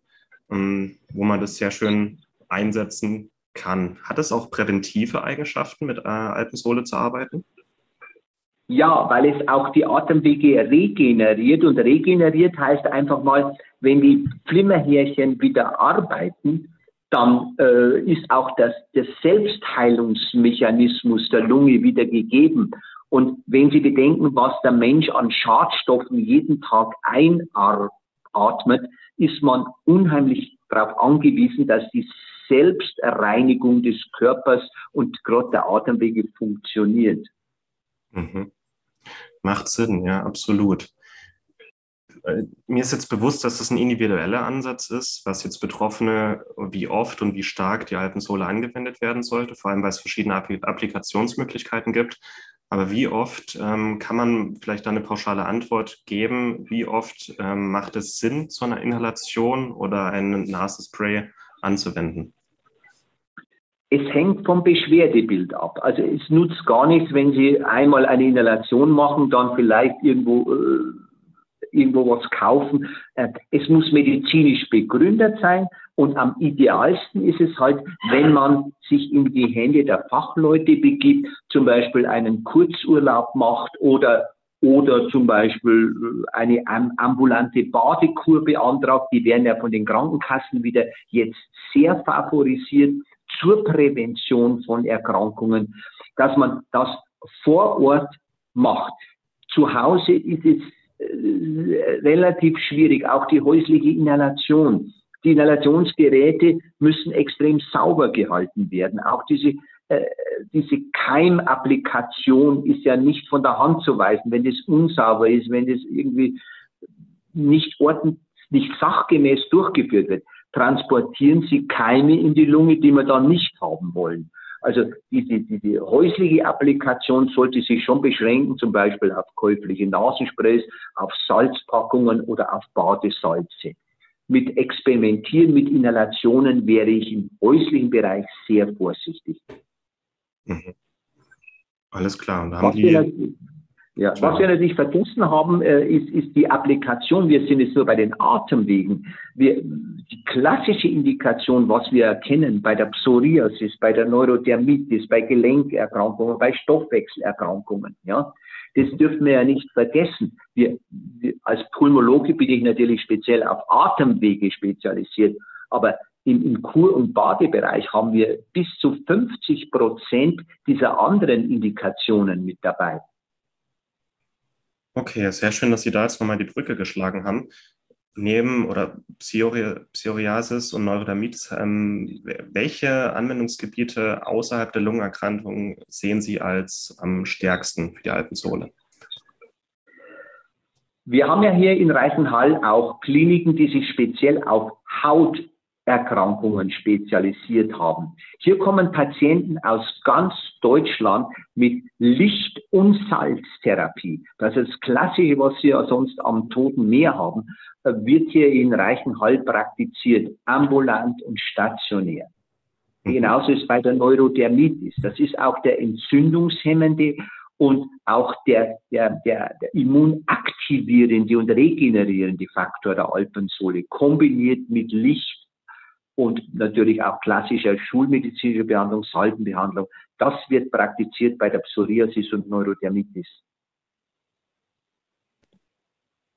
ähm, 0.49 0.97
wo 1.13 1.23
man 1.23 1.39
das 1.39 1.57
sehr 1.57 1.71
schön 1.71 2.21
einsetzen 2.49 3.31
kann. 3.53 3.97
Hat 4.03 4.19
es 4.19 4.31
auch 4.31 4.51
präventive 4.51 5.23
Eigenschaften, 5.23 5.85
mit 5.85 5.99
äh, 5.99 6.07
Alpensohle 6.07 6.83
zu 6.83 6.97
arbeiten? 6.97 7.45
Ja, 8.67 9.07
weil 9.09 9.27
es 9.27 9.47
auch 9.47 9.69
die 9.73 9.85
Atemwege 9.85 10.69
regeneriert 10.69 11.63
und 11.63 11.77
regeneriert 11.77 12.57
heißt 12.57 12.87
einfach 12.87 13.23
mal, 13.23 13.55
wenn 13.79 14.01
die 14.01 14.27
Flimmerhärchen 14.47 15.39
wieder 15.39 15.79
arbeiten, 15.79 16.74
dann 17.15 17.55
äh, 17.59 17.99
ist 18.11 18.29
auch 18.29 18.55
das, 18.57 18.73
der 18.93 19.07
Selbstheilungsmechanismus 19.23 21.29
der 21.29 21.39
Lunge 21.41 21.81
wieder 21.81 22.05
gegeben. 22.05 22.71
Und 23.07 23.41
wenn 23.47 23.71
Sie 23.71 23.79
bedenken, 23.79 24.35
was 24.35 24.53
der 24.63 24.73
Mensch 24.73 25.07
an 25.09 25.31
Schadstoffen 25.31 26.19
jeden 26.19 26.61
Tag 26.61 26.93
einatmet, 27.03 28.81
ist 29.15 29.41
man 29.41 29.65
unheimlich 29.85 30.57
darauf 30.67 30.99
angewiesen, 30.99 31.67
dass 31.67 31.89
die 31.91 32.05
Selbstreinigung 32.49 33.81
des 33.81 33.95
Körpers 34.17 34.69
und 34.91 35.23
gerade 35.23 35.51
der 35.51 35.69
Atemwege 35.69 36.27
funktioniert. 36.37 37.25
Mhm. 38.11 38.51
Macht 39.41 39.69
Sinn, 39.69 40.03
ja, 40.03 40.21
absolut. 40.21 40.89
Äh, 42.25 42.43
mir 42.67 42.81
ist 42.81 42.91
jetzt 42.91 43.09
bewusst, 43.09 43.43
dass 43.43 43.59
das 43.59 43.71
ein 43.71 43.77
individueller 43.77 44.45
Ansatz 44.45 44.89
ist, 44.89 45.21
was 45.25 45.43
jetzt 45.43 45.59
Betroffene, 45.59 46.43
wie 46.57 46.87
oft 46.87 47.21
und 47.21 47.35
wie 47.35 47.43
stark 47.43 47.85
die 47.87 47.95
Alpensohle 47.95 48.45
angewendet 48.45 49.01
werden 49.01 49.23
sollte, 49.23 49.55
vor 49.55 49.71
allem 49.71 49.83
weil 49.83 49.89
es 49.89 49.99
verschiedene 49.99 50.35
Applikationsmöglichkeiten 50.35 51.93
gibt. 51.93 52.19
Aber 52.69 52.89
wie 52.89 53.07
oft 53.07 53.57
ähm, 53.61 53.99
kann 53.99 54.15
man 54.15 54.55
vielleicht 54.55 54.85
da 54.85 54.89
eine 54.89 55.01
pauschale 55.01 55.45
Antwort 55.45 55.99
geben? 56.07 56.65
Wie 56.67 56.85
oft 56.87 57.35
ähm, 57.39 57.71
macht 57.71 57.95
es 57.95 58.17
Sinn, 58.17 58.49
so 58.49 58.65
eine 58.65 58.81
Inhalation 58.81 59.71
oder 59.71 60.07
ein 60.07 60.43
Nasenspray 60.43 61.29
anzuwenden? 61.61 62.33
Es 63.91 64.01
hängt 64.13 64.45
vom 64.45 64.63
Beschwerdebild 64.63 65.53
ab. 65.53 65.77
Also 65.83 66.01
es 66.01 66.27
nutzt 66.29 66.65
gar 66.65 66.87
nichts, 66.87 67.13
wenn 67.13 67.33
Sie 67.33 67.63
einmal 67.63 68.05
eine 68.07 68.25
Inhalation 68.25 68.89
machen, 68.89 69.29
dann 69.29 69.55
vielleicht 69.55 69.95
irgendwo 70.01 70.51
äh, 70.51 71.04
irgendwo 71.75 72.09
was 72.09 72.29
kaufen. 72.31 72.87
Äh, 73.15 73.29
es 73.51 73.67
muss 73.69 73.91
medizinisch 73.91 74.69
begründet 74.69 75.37
sein 75.41 75.67
und 75.95 76.17
am 76.17 76.35
idealsten 76.39 77.23
ist 77.23 77.39
es 77.39 77.57
halt, 77.57 77.79
wenn 78.09 78.33
man 78.33 78.73
sich 78.89 79.11
in 79.13 79.31
die 79.31 79.47
Hände 79.47 79.85
der 79.85 80.05
Fachleute 80.09 80.75
begibt, 80.75 81.27
zum 81.49 81.65
Beispiel 81.65 82.05
einen 82.05 82.43
Kurzurlaub 82.43 83.33
macht 83.35 83.71
oder 83.79 84.29
oder 84.61 85.07
zum 85.09 85.27
Beispiel 85.27 85.93
äh, 86.33 86.37
eine 86.37 86.63
ambulante 86.97 87.63
Badekur 87.65 88.43
beantragt. 88.43 89.09
Die 89.11 89.23
werden 89.23 89.45
ja 89.45 89.55
von 89.57 89.71
den 89.71 89.85
Krankenkassen 89.85 90.63
wieder 90.63 90.85
jetzt 91.09 91.37
sehr 91.73 92.03
favorisiert 92.03 92.95
zur 93.39 93.63
Prävention 93.63 94.63
von 94.63 94.85
Erkrankungen, 94.85 95.75
dass 96.15 96.35
man 96.37 96.61
das 96.71 96.89
vor 97.43 97.79
Ort 97.79 98.15
macht. 98.53 98.93
Zu 99.49 99.73
Hause 99.73 100.13
ist 100.13 100.45
es 100.45 100.61
relativ 100.99 102.57
schwierig, 102.59 103.07
auch 103.07 103.27
die 103.27 103.41
häusliche 103.41 103.89
Inhalation. 103.89 104.93
Die 105.23 105.31
Inhalationsgeräte 105.31 106.59
müssen 106.79 107.11
extrem 107.11 107.59
sauber 107.71 108.11
gehalten 108.11 108.69
werden. 108.71 108.99
Auch 108.99 109.23
diese, 109.25 109.53
äh, 109.89 110.05
diese 110.53 110.77
Keimapplikation 110.93 112.65
ist 112.65 112.83
ja 112.85 112.95
nicht 112.95 113.27
von 113.27 113.41
der 113.41 113.57
Hand 113.57 113.83
zu 113.83 113.97
weisen, 113.97 114.31
wenn 114.31 114.43
das 114.43 114.55
unsauber 114.67 115.27
ist, 115.27 115.49
wenn 115.49 115.67
das 115.67 115.79
irgendwie 115.89 116.39
nicht 117.33 117.79
ordentlich, 117.79 118.21
nicht 118.51 118.71
sachgemäß 118.79 119.49
durchgeführt 119.49 120.09
wird, 120.09 120.23
transportieren 120.53 121.41
sie 121.49 121.67
Keime 121.67 122.17
in 122.19 122.35
die 122.35 122.45
Lunge, 122.45 122.77
die 122.77 122.91
wir 122.91 123.03
dann 123.03 123.27
nicht 123.27 123.59
haben 123.59 123.93
wollen. 123.93 124.29
Also 124.65 124.85
diese, 125.11 125.41
diese 125.41 125.79
häusliche 125.79 126.43
Applikation 126.43 127.27
sollte 127.35 127.61
sich 127.61 127.83
schon 127.83 128.01
beschränken, 128.01 128.57
zum 128.57 128.71
Beispiel 128.71 129.11
auf 129.11 129.25
käufliche 129.35 129.85
Nasensprays, 129.85 130.63
auf 130.95 131.13
Salzpackungen 131.27 132.21
oder 132.21 132.51
auf 132.51 132.63
Badesalze. 132.73 133.73
Mit 134.27 134.57
Experimentieren 134.57 135.53
mit 135.53 135.69
Inhalationen 135.69 136.65
wäre 136.65 136.89
ich 136.89 137.13
im 137.13 137.29
häuslichen 137.43 137.91
Bereich 137.91 138.25
sehr 138.47 138.73
vorsichtig. 138.75 139.39
Mhm. 140.45 140.73
Alles 141.91 142.17
klar. 142.17 142.45
Und 142.45 142.55
haben 142.55 142.75
die, 142.75 143.37
ja, 143.97 144.13
was 144.19 144.37
wir 144.39 144.47
natürlich 144.49 144.75
vergessen 144.75 145.23
haben, 145.23 145.61
äh, 145.61 145.87
ist, 145.87 146.09
ist 146.09 146.35
die 146.35 146.49
Applikation. 146.51 147.29
Wir 147.29 147.47
sind 147.47 147.61
jetzt 147.61 147.75
nur 147.75 147.85
bei 147.85 147.95
den 147.95 148.13
Atemwegen. 148.19 149.07
Wir, 149.35 149.61
die 149.61 150.23
klassische 150.25 150.89
Indikation, 150.89 151.69
was 151.69 151.89
wir 151.93 152.05
erkennen 152.05 152.61
bei 152.61 152.75
der 152.75 152.87
Psoriasis, 152.87 153.77
bei 153.79 153.93
der 153.93 154.05
Neurodermitis, 154.05 155.07
bei 155.07 155.21
Gelenkerkrankungen, 155.21 156.37
bei 156.37 156.51
Stoffwechselerkrankungen, 156.51 157.95
ja, 158.03 158.33
das 158.75 158.89
dürfen 158.97 159.25
wir 159.25 159.33
ja 159.33 159.43
nicht 159.45 159.71
vergessen. 159.71 160.37
Wir, 160.53 160.77
wir, 160.89 161.33
als 161.43 161.61
Pulmologe 161.71 162.33
bin 162.33 162.49
ich 162.49 162.63
natürlich 162.63 163.01
speziell 163.01 163.43
auf 163.43 163.59
Atemwege 163.69 164.51
spezialisiert, 164.51 165.37
aber 165.69 165.95
im, 166.25 166.43
im 166.43 166.61
Kur- 166.61 166.93
und 166.93 167.13
Badebereich 167.13 167.91
haben 167.93 168.11
wir 168.11 168.39
bis 168.51 168.67
zu 168.79 168.97
50 169.07 169.71
Prozent 169.71 170.41
dieser 170.67 170.99
anderen 170.99 171.49
Indikationen 171.49 172.43
mit 172.43 172.57
dabei. 172.61 172.99
Okay, 174.97 175.29
sehr 175.31 175.51
schön, 175.51 175.71
dass 175.71 175.81
Sie 175.81 175.91
da 175.91 176.03
jetzt 176.03 176.21
nochmal 176.21 176.37
die 176.37 176.45
Brücke 176.45 176.77
geschlagen 176.77 177.25
haben. 177.25 177.49
Neben 178.15 178.69
oder 178.69 178.95
Psori 179.19 179.75
Psoriasis 179.91 180.71
und 180.71 180.85
Neurodermitis, 180.85 181.51
ähm, 181.51 182.21
welche 182.23 183.13
Anwendungsgebiete 183.13 184.25
außerhalb 184.25 184.71
der 184.71 184.81
Lungenerkrankungen 184.81 185.75
sehen 185.89 186.21
Sie 186.21 186.39
als 186.39 186.97
am 187.01 187.25
stärksten 187.25 187.93
für 187.93 188.03
die 188.03 188.09
Alpenzone? 188.09 188.71
Wir 191.03 191.27
haben 191.27 191.43
ja 191.43 191.51
hier 191.51 191.73
in 191.73 191.91
Reichenhall 191.91 192.63
auch 192.63 193.01
Kliniken, 193.01 193.57
die 193.57 193.67
sich 193.67 193.89
speziell 193.89 194.41
auf 194.43 194.71
Haut 195.03 195.37
Erkrankungen 195.85 196.71
spezialisiert 196.71 197.77
haben. 197.77 198.13
Hier 198.39 198.57
kommen 198.57 198.91
Patienten 198.91 199.57
aus 199.59 199.85
ganz 200.03 200.33
Deutschland 200.61 201.27
mit 201.53 201.83
Licht- 201.99 202.61
und 202.71 202.99
Salztherapie. 203.09 204.23
Das 204.39 204.55
ist 204.57 204.69
das 204.69 204.79
Klassische, 204.79 205.37
was 205.37 205.53
wir 205.61 205.85
sonst 205.85 206.19
am 206.25 206.49
Toten 206.49 206.89
Meer 206.89 207.15
haben, 207.15 207.47
äh, 207.83 207.93
wird 208.03 208.29
hier 208.31 208.51
in 208.51 208.73
Reichenhall 208.73 209.39
praktiziert, 209.39 210.35
ambulant 210.45 211.21
und 211.23 211.39
stationär. 211.39 212.27
Mhm. 213.03 213.13
Genauso 213.13 213.51
ist 213.51 213.67
bei 213.67 213.81
der 213.81 213.93
Neurodermitis. 213.93 214.95
Das 215.03 215.19
ist 215.19 215.37
auch 215.37 215.61
der 215.61 215.79
entzündungshemmende 215.79 217.15
und 217.57 217.87
auch 218.05 218.33
der, 218.47 218.79
der, 218.91 219.21
der, 219.25 219.55
der 219.61 219.73
immunaktivierende 219.73 221.37
und 221.37 221.49
regenerierende 221.49 222.47
Faktor 222.53 222.95
der 222.95 223.13
Alpensohle 223.13 223.83
kombiniert 223.83 224.69
mit 224.69 224.91
Licht 224.91 225.44
und 226.15 226.41
natürlich 226.53 227.03
auch 227.03 227.19
klassische 227.21 227.77
schulmedizinische 227.77 228.63
Behandlung, 228.63 229.03
Salbenbehandlung. 229.03 229.87
Das 230.17 230.33
wird 230.49 230.71
praktiziert 230.71 231.37
bei 231.37 231.49
der 231.49 231.59
Psoriasis 231.59 232.31
und 232.31 232.49
Neurodermitis. 232.49 233.27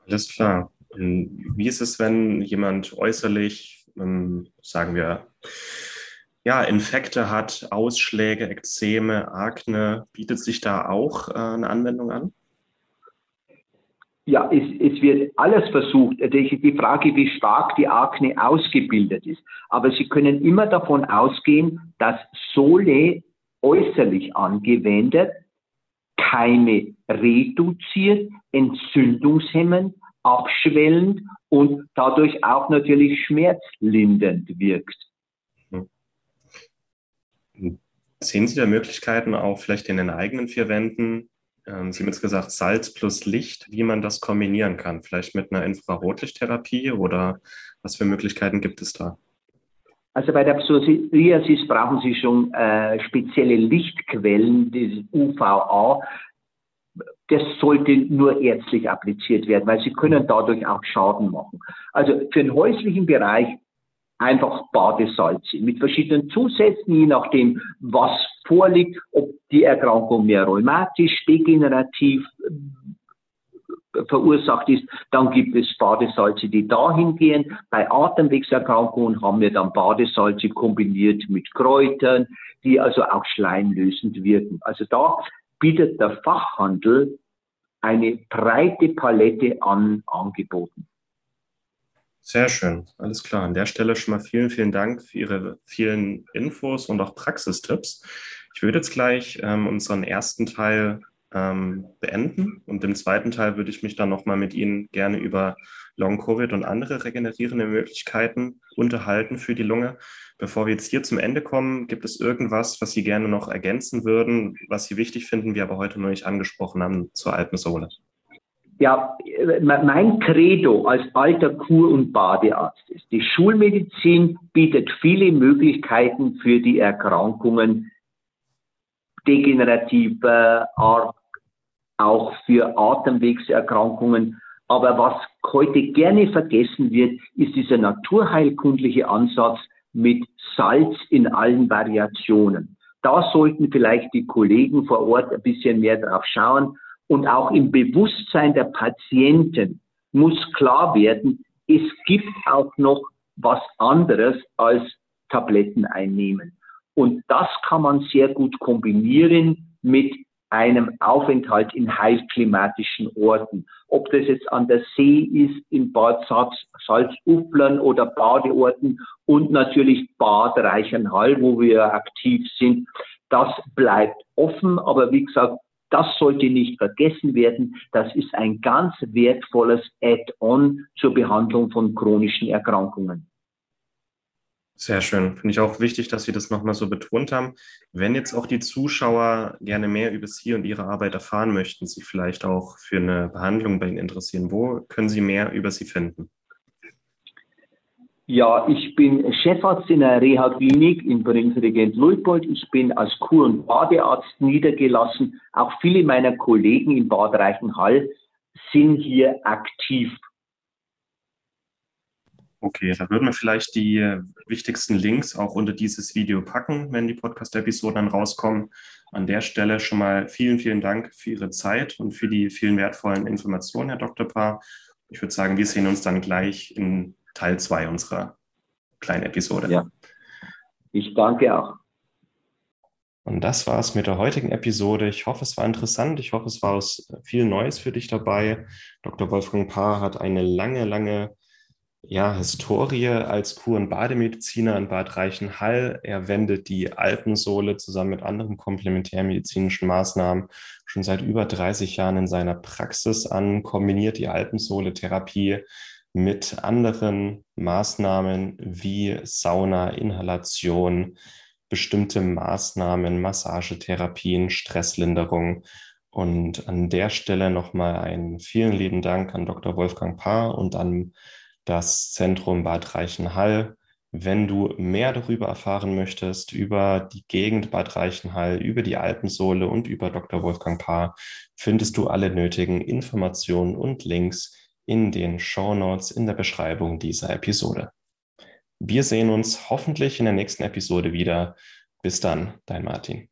Alles 0.06 0.28
klar. 0.28 0.72
Wie 0.96 1.68
ist 1.68 1.80
es, 1.80 1.98
wenn 1.98 2.40
jemand 2.42 2.96
äußerlich, 2.96 3.86
ähm, 3.96 4.48
sagen 4.62 4.94
wir, 4.94 5.28
ja, 6.44 6.62
Infekte 6.64 7.30
hat, 7.30 7.68
Ausschläge, 7.70 8.48
Ekzeme, 8.48 9.30
Akne, 9.32 10.06
bietet 10.12 10.38
sich 10.38 10.60
da 10.60 10.88
auch 10.88 11.28
äh, 11.28 11.34
eine 11.34 11.68
Anwendung 11.68 12.10
an? 12.10 12.32
Ja, 14.28 14.50
es, 14.52 14.62
es 14.78 15.00
wird 15.00 15.32
alles 15.36 15.66
versucht. 15.70 16.18
Die 16.20 16.76
Frage, 16.78 17.16
wie 17.16 17.30
stark 17.30 17.74
die 17.76 17.88
Akne 17.88 18.34
ausgebildet 18.36 19.26
ist. 19.26 19.42
Aber 19.70 19.90
Sie 19.90 20.06
können 20.06 20.42
immer 20.42 20.66
davon 20.66 21.06
ausgehen, 21.06 21.94
dass 21.98 22.20
Sole 22.52 23.22
äußerlich 23.62 24.36
angewendet 24.36 25.32
Keime 26.18 26.94
reduziert, 27.08 28.30
entzündungshemmend, 28.52 29.94
abschwellend 30.22 31.22
und 31.48 31.88
dadurch 31.94 32.44
auch 32.44 32.68
natürlich 32.68 33.24
schmerzlindernd 33.24 34.46
wirkt. 34.58 35.10
Hm. 35.70 37.78
Sehen 38.22 38.46
Sie 38.46 38.60
da 38.60 38.66
Möglichkeiten 38.66 39.34
auch 39.34 39.58
vielleicht 39.58 39.88
in 39.88 39.96
den 39.96 40.10
eigenen 40.10 40.48
vier 40.48 40.68
Wänden 40.68 41.30
ähm, 41.68 41.92
Sie 41.92 42.02
haben 42.02 42.08
jetzt 42.08 42.22
gesagt, 42.22 42.50
Salz 42.50 42.92
plus 42.94 43.26
Licht, 43.26 43.66
wie 43.70 43.82
man 43.82 44.02
das 44.02 44.20
kombinieren 44.20 44.76
kann. 44.76 45.02
Vielleicht 45.02 45.34
mit 45.34 45.52
einer 45.52 45.64
Infrarotlichttherapie 45.64 46.92
oder 46.92 47.40
was 47.82 47.96
für 47.96 48.04
Möglichkeiten 48.04 48.60
gibt 48.60 48.80
es 48.82 48.92
da? 48.92 49.16
Also 50.14 50.32
bei 50.32 50.42
der 50.42 50.54
Psoriasis 50.54 51.68
brauchen 51.68 52.00
Sie 52.00 52.14
schon 52.14 52.52
äh, 52.52 52.98
spezielle 53.04 53.56
Lichtquellen, 53.56 54.70
das 54.72 55.04
UVA. 55.12 56.00
Das 57.28 57.42
sollte 57.60 57.96
nur 57.96 58.40
ärztlich 58.40 58.88
appliziert 58.88 59.46
werden, 59.46 59.66
weil 59.66 59.80
Sie 59.80 59.92
können 59.92 60.26
dadurch 60.26 60.66
auch 60.66 60.82
Schaden 60.82 61.30
machen. 61.30 61.60
Also 61.92 62.22
für 62.32 62.42
den 62.42 62.54
häuslichen 62.54 63.06
Bereich 63.06 63.46
einfach 64.18 64.64
Badesalze 64.72 65.58
mit 65.60 65.78
verschiedenen 65.78 66.28
Zusätzen, 66.30 66.94
je 66.94 67.06
nachdem, 67.06 67.60
was 67.80 68.10
vorliegt, 68.46 68.98
ob 69.12 69.30
die 69.50 69.64
Erkrankung 69.64 70.26
mehr 70.26 70.44
rheumatisch, 70.44 71.24
degenerativ 71.26 72.26
äh, 72.44 74.04
verursacht 74.08 74.68
ist, 74.68 74.84
dann 75.10 75.30
gibt 75.30 75.56
es 75.56 75.76
Badesalze, 75.78 76.48
die 76.48 76.66
dahin 76.66 77.16
gehen. 77.16 77.56
Bei 77.70 77.90
Atemwegserkrankungen 77.90 79.22
haben 79.22 79.40
wir 79.40 79.52
dann 79.52 79.72
Badesalze 79.72 80.48
kombiniert 80.48 81.22
mit 81.28 81.52
Kräutern, 81.54 82.26
die 82.64 82.80
also 82.80 83.02
auch 83.04 83.24
schleimlösend 83.24 84.22
wirken. 84.22 84.58
Also 84.62 84.84
da 84.90 85.16
bietet 85.60 86.00
der 86.00 86.20
Fachhandel 86.22 87.18
eine 87.80 88.18
breite 88.28 88.88
Palette 88.90 89.56
an 89.62 90.02
Angeboten. 90.06 90.86
Sehr 92.30 92.50
schön, 92.50 92.86
alles 92.98 93.22
klar. 93.22 93.44
An 93.44 93.54
der 93.54 93.64
Stelle 93.64 93.96
schon 93.96 94.12
mal 94.12 94.20
vielen, 94.20 94.50
vielen 94.50 94.70
Dank 94.70 95.02
für 95.02 95.16
Ihre 95.16 95.58
vielen 95.64 96.26
Infos 96.34 96.84
und 96.90 97.00
auch 97.00 97.14
Praxistipps. 97.14 98.02
Ich 98.54 98.60
würde 98.62 98.80
jetzt 98.80 98.90
gleich 98.90 99.40
ähm, 99.42 99.66
unseren 99.66 100.04
ersten 100.04 100.44
Teil 100.44 101.00
ähm, 101.32 101.86
beenden 102.00 102.60
und 102.66 102.84
im 102.84 102.94
zweiten 102.94 103.30
Teil 103.30 103.56
würde 103.56 103.70
ich 103.70 103.82
mich 103.82 103.96
dann 103.96 104.10
nochmal 104.10 104.36
mit 104.36 104.52
Ihnen 104.52 104.90
gerne 104.92 105.16
über 105.16 105.56
Long-Covid 105.96 106.52
und 106.52 106.66
andere 106.66 107.02
regenerierende 107.02 107.66
Möglichkeiten 107.66 108.60
unterhalten 108.76 109.38
für 109.38 109.54
die 109.54 109.62
Lunge. 109.62 109.96
Bevor 110.36 110.66
wir 110.66 110.74
jetzt 110.74 110.90
hier 110.90 111.02
zum 111.02 111.18
Ende 111.18 111.40
kommen, 111.40 111.86
gibt 111.86 112.04
es 112.04 112.20
irgendwas, 112.20 112.78
was 112.82 112.92
Sie 112.92 113.04
gerne 113.04 113.28
noch 113.28 113.48
ergänzen 113.48 114.04
würden, 114.04 114.54
was 114.68 114.84
Sie 114.84 114.98
wichtig 114.98 115.24
finden, 115.24 115.54
wir 115.54 115.62
aber 115.62 115.78
heute 115.78 115.98
noch 115.98 116.10
nicht 116.10 116.26
angesprochen 116.26 116.82
haben 116.82 117.08
zur 117.14 117.32
Alpensohle? 117.32 117.88
Ja, 118.78 119.16
mein 119.60 120.20
Credo 120.20 120.86
als 120.86 121.02
alter 121.14 121.50
Kur- 121.50 121.90
und 121.90 122.12
Badearzt 122.12 122.88
ist, 122.90 123.10
die 123.10 123.20
Schulmedizin 123.20 124.38
bietet 124.52 124.90
viele 125.00 125.32
Möglichkeiten 125.32 126.34
für 126.42 126.60
die 126.60 126.78
Erkrankungen 126.78 127.90
degenerativer 129.26 130.68
Art, 130.76 131.14
auch 131.98 132.32
für 132.46 132.78
Atemwegserkrankungen. 132.78 134.40
Aber 134.68 134.96
was 134.96 135.14
heute 135.52 135.82
gerne 135.92 136.28
vergessen 136.28 136.90
wird, 136.90 137.20
ist 137.34 137.54
dieser 137.54 137.78
naturheilkundliche 137.78 139.08
Ansatz 139.08 139.58
mit 139.92 140.24
Salz 140.56 140.96
in 141.10 141.26
allen 141.26 141.68
Variationen. 141.68 142.76
Da 143.02 143.30
sollten 143.32 143.70
vielleicht 143.70 144.12
die 144.14 144.26
Kollegen 144.26 144.84
vor 144.84 145.06
Ort 145.06 145.32
ein 145.32 145.42
bisschen 145.42 145.80
mehr 145.80 145.96
drauf 145.96 146.24
schauen 146.26 146.78
und 147.08 147.26
auch 147.26 147.50
im 147.50 147.70
Bewusstsein 147.70 148.54
der 148.54 148.64
Patienten 148.64 149.80
muss 150.12 150.38
klar 150.54 150.94
werden, 150.94 151.44
es 151.66 151.82
gibt 152.06 152.28
auch 152.46 152.70
noch 152.76 153.02
was 153.36 153.60
anderes 153.78 154.36
als 154.56 154.82
Tabletten 155.28 155.84
einnehmen. 155.84 156.56
Und 156.94 157.22
das 157.28 157.46
kann 157.66 157.82
man 157.82 158.00
sehr 158.12 158.28
gut 158.28 158.58
kombinieren 158.58 159.76
mit 159.82 160.14
einem 160.50 160.96
Aufenthalt 161.00 161.74
in 161.74 161.98
heilklimatischen 161.98 163.10
Orten. 163.16 163.66
Ob 163.88 164.10
das 164.10 164.26
jetzt 164.26 164.50
an 164.52 164.66
der 164.66 164.82
See 164.96 165.20
ist, 165.20 165.62
in 165.70 165.92
Bad 165.92 166.26
Salzuflern 166.86 167.80
oder 167.80 168.06
Badeorten 168.06 168.98
und 169.26 169.50
natürlich 169.50 170.08
Bad 170.16 170.56
Reichenhall, 170.56 171.40
wo 171.40 171.60
wir 171.60 171.92
aktiv 171.92 172.46
sind. 172.58 172.88
Das 173.28 173.48
bleibt 173.74 174.20
offen, 174.36 174.78
aber 174.78 175.12
wie 175.12 175.26
gesagt, 175.26 175.58
das 175.90 176.06
sollte 176.18 176.50
nicht 176.50 176.78
vergessen 176.78 177.34
werden. 177.34 177.76
Das 177.92 178.14
ist 178.14 178.34
ein 178.34 178.60
ganz 178.60 178.94
wertvolles 179.00 179.80
Add-on 180.02 180.86
zur 180.96 181.14
Behandlung 181.14 181.70
von 181.70 181.94
chronischen 181.94 182.48
Erkrankungen. 182.48 183.28
Sehr 184.80 185.00
schön. 185.00 185.34
Finde 185.34 185.50
ich 185.50 185.58
auch 185.58 185.80
wichtig, 185.80 186.06
dass 186.06 186.22
Sie 186.22 186.30
das 186.30 186.50
nochmal 186.50 186.74
so 186.74 186.88
betont 186.88 187.32
haben. 187.32 187.54
Wenn 187.92 188.14
jetzt 188.14 188.32
auch 188.32 188.46
die 188.46 188.60
Zuschauer 188.60 189.56
gerne 189.60 189.88
mehr 189.88 190.12
über 190.12 190.28
Sie 190.28 190.54
und 190.54 190.64
Ihre 190.64 190.84
Arbeit 190.84 191.14
erfahren 191.14 191.52
möchten, 191.52 191.88
sich 191.88 192.04
vielleicht 192.04 192.44
auch 192.44 192.78
für 192.78 192.98
eine 192.98 193.28
Behandlung 193.28 193.80
bei 193.80 193.88
Ihnen 193.88 193.98
interessieren, 193.98 194.52
wo 194.52 194.82
können 194.82 195.08
Sie 195.08 195.20
mehr 195.20 195.50
über 195.50 195.72
Sie 195.72 195.84
finden? 195.84 196.30
Ja, 198.30 198.68
ich 198.68 198.94
bin 198.94 199.32
Chefarzt 199.42 199.88
in 199.88 200.00
der 200.00 200.20
Reha-Klinik 200.20 201.02
in 201.02 201.24
Prinzregent 201.24 201.96
Luitpold. 201.96 202.44
Ich 202.44 202.68
bin 202.70 202.92
als 202.92 203.18
Kur- 203.20 203.46
und 203.46 203.66
Badearzt 203.66 204.38
niedergelassen. 204.38 205.40
Auch 205.54 205.72
viele 205.80 206.02
meiner 206.04 206.36
Kollegen 206.36 206.94
in 206.94 207.08
Bad 207.08 207.32
Reichenhall 207.32 208.06
sind 208.70 208.98
hier 208.98 209.40
aktiv. 209.44 210.14
Okay, 212.60 212.92
da 212.98 213.08
würden 213.08 213.28
wir 213.28 213.32
vielleicht 213.32 213.74
die 213.74 213.96
äh, 213.96 214.20
wichtigsten 214.46 214.96
Links 214.96 215.34
auch 215.34 215.54
unter 215.54 215.72
dieses 215.72 216.14
Video 216.14 216.42
packen, 216.42 216.92
wenn 216.92 217.08
die 217.08 217.14
Podcast-Episoden 217.14 217.94
dann 217.94 218.08
rauskommen. 218.08 218.68
An 219.10 219.26
der 219.26 219.40
Stelle 219.40 219.80
schon 219.80 220.00
mal 220.00 220.28
vielen, 220.28 220.58
vielen 220.58 220.82
Dank 220.82 221.14
für 221.14 221.30
Ihre 221.30 221.48
Zeit 221.48 221.98
und 221.98 222.12
für 222.12 222.28
die 222.28 222.50
vielen 222.50 222.76
wertvollen 222.76 223.26
Informationen, 223.26 223.88
Herr 223.88 223.98
Dr. 223.98 224.28
Paar. 224.28 224.60
Ich 225.08 225.22
würde 225.22 225.32
sagen, 225.32 225.56
wir 225.56 225.64
sehen 225.64 225.86
uns 225.86 226.02
dann 226.02 226.20
gleich 226.20 226.76
in 226.76 227.14
Teil 227.38 227.58
2 227.58 227.88
unserer 227.88 228.36
kleinen 228.98 229.22
Episode. 229.22 229.70
Ja, 229.70 229.86
ich 230.90 231.14
danke 231.14 231.56
auch. 231.56 231.74
Und 233.22 233.42
das 233.42 233.66
war 233.68 233.78
es 233.78 233.94
mit 233.94 234.08
der 234.08 234.18
heutigen 234.18 234.50
Episode. 234.50 235.08
Ich 235.08 235.26
hoffe, 235.26 235.44
es 235.44 235.56
war 235.56 235.64
interessant. 235.64 236.18
Ich 236.18 236.32
hoffe, 236.32 236.46
es 236.46 236.62
war 236.62 236.82
viel 237.22 237.44
Neues 237.44 237.78
für 237.78 237.92
dich 237.92 238.08
dabei. 238.08 238.66
Dr. 239.02 239.30
Wolfgang 239.30 239.70
Paar 239.70 240.00
hat 240.00 240.20
eine 240.20 240.42
lange, 240.42 240.84
lange 240.84 241.36
ja, 242.02 242.34
Historie 242.34 243.08
als 243.08 243.54
Kur- 243.54 243.76
und 243.76 243.88
Bademediziner 243.88 244.76
in 244.76 244.88
Bad 244.88 245.16
Reichenhall. 245.16 246.00
Er 246.02 246.26
wendet 246.26 246.68
die 246.68 246.92
Alpensohle 246.92 247.76
zusammen 247.76 248.10
mit 248.10 248.22
anderen 248.22 248.56
komplementärmedizinischen 248.56 249.86
Maßnahmen 249.86 250.48
schon 250.86 251.02
seit 251.04 251.22
über 251.22 251.44
30 251.44 251.96
Jahren 251.96 252.16
in 252.16 252.26
seiner 252.26 252.54
Praxis 252.54 253.26
an, 253.26 253.62
kombiniert 253.62 254.18
die 254.18 254.28
Alpensohle-Therapie 254.28 255.58
mit 256.12 256.62
anderen 256.62 257.44
Maßnahmen 257.56 258.56
wie 258.60 259.20
Sauna, 259.24 259.90
Inhalation, 259.90 261.18
bestimmte 261.68 262.20
Maßnahmen, 262.20 263.20
Massagetherapien, 263.20 264.50
Stresslinderung. 264.50 265.64
Und 266.10 266.68
an 266.68 266.88
der 266.88 267.10
Stelle 267.10 267.50
nochmal 267.50 267.98
einen 267.98 268.40
vielen 268.40 268.72
lieben 268.72 269.02
Dank 269.02 269.34
an 269.34 269.46
Dr. 269.46 269.76
Wolfgang 269.76 270.18
Paar 270.18 270.56
und 270.56 270.74
an 270.74 271.12
das 271.64 272.12
Zentrum 272.12 272.64
Bad 272.64 272.94
Reichenhall. 272.94 273.76
Wenn 274.10 274.48
du 274.48 274.74
mehr 274.78 275.12
darüber 275.12 275.48
erfahren 275.48 275.94
möchtest, 275.94 276.52
über 276.52 277.08
die 277.12 277.24
Gegend 277.28 277.70
Bad 277.70 277.94
Reichenhall, 277.94 278.56
über 278.56 278.82
die 278.82 278.96
Alpensohle 278.96 279.68
und 279.68 279.86
über 279.86 280.10
Dr. 280.10 280.42
Wolfgang 280.42 280.80
Paar, 280.80 281.14
findest 281.56 281.98
du 281.98 282.06
alle 282.06 282.30
nötigen 282.30 282.80
Informationen 282.80 283.76
und 283.76 284.04
Links 284.06 284.67
in 284.88 285.12
den 285.12 285.38
Show 285.38 285.74
Notes 285.74 286.10
in 286.10 286.26
der 286.26 286.32
Beschreibung 286.32 286.98
dieser 286.98 287.28
Episode. 287.28 287.92
Wir 288.80 289.04
sehen 289.04 289.28
uns 289.28 289.68
hoffentlich 289.68 290.18
in 290.18 290.24
der 290.24 290.32
nächsten 290.32 290.62
Episode 290.62 291.12
wieder. 291.12 291.56
Bis 292.02 292.20
dann, 292.20 292.54
dein 292.64 292.84
Martin. 292.84 293.28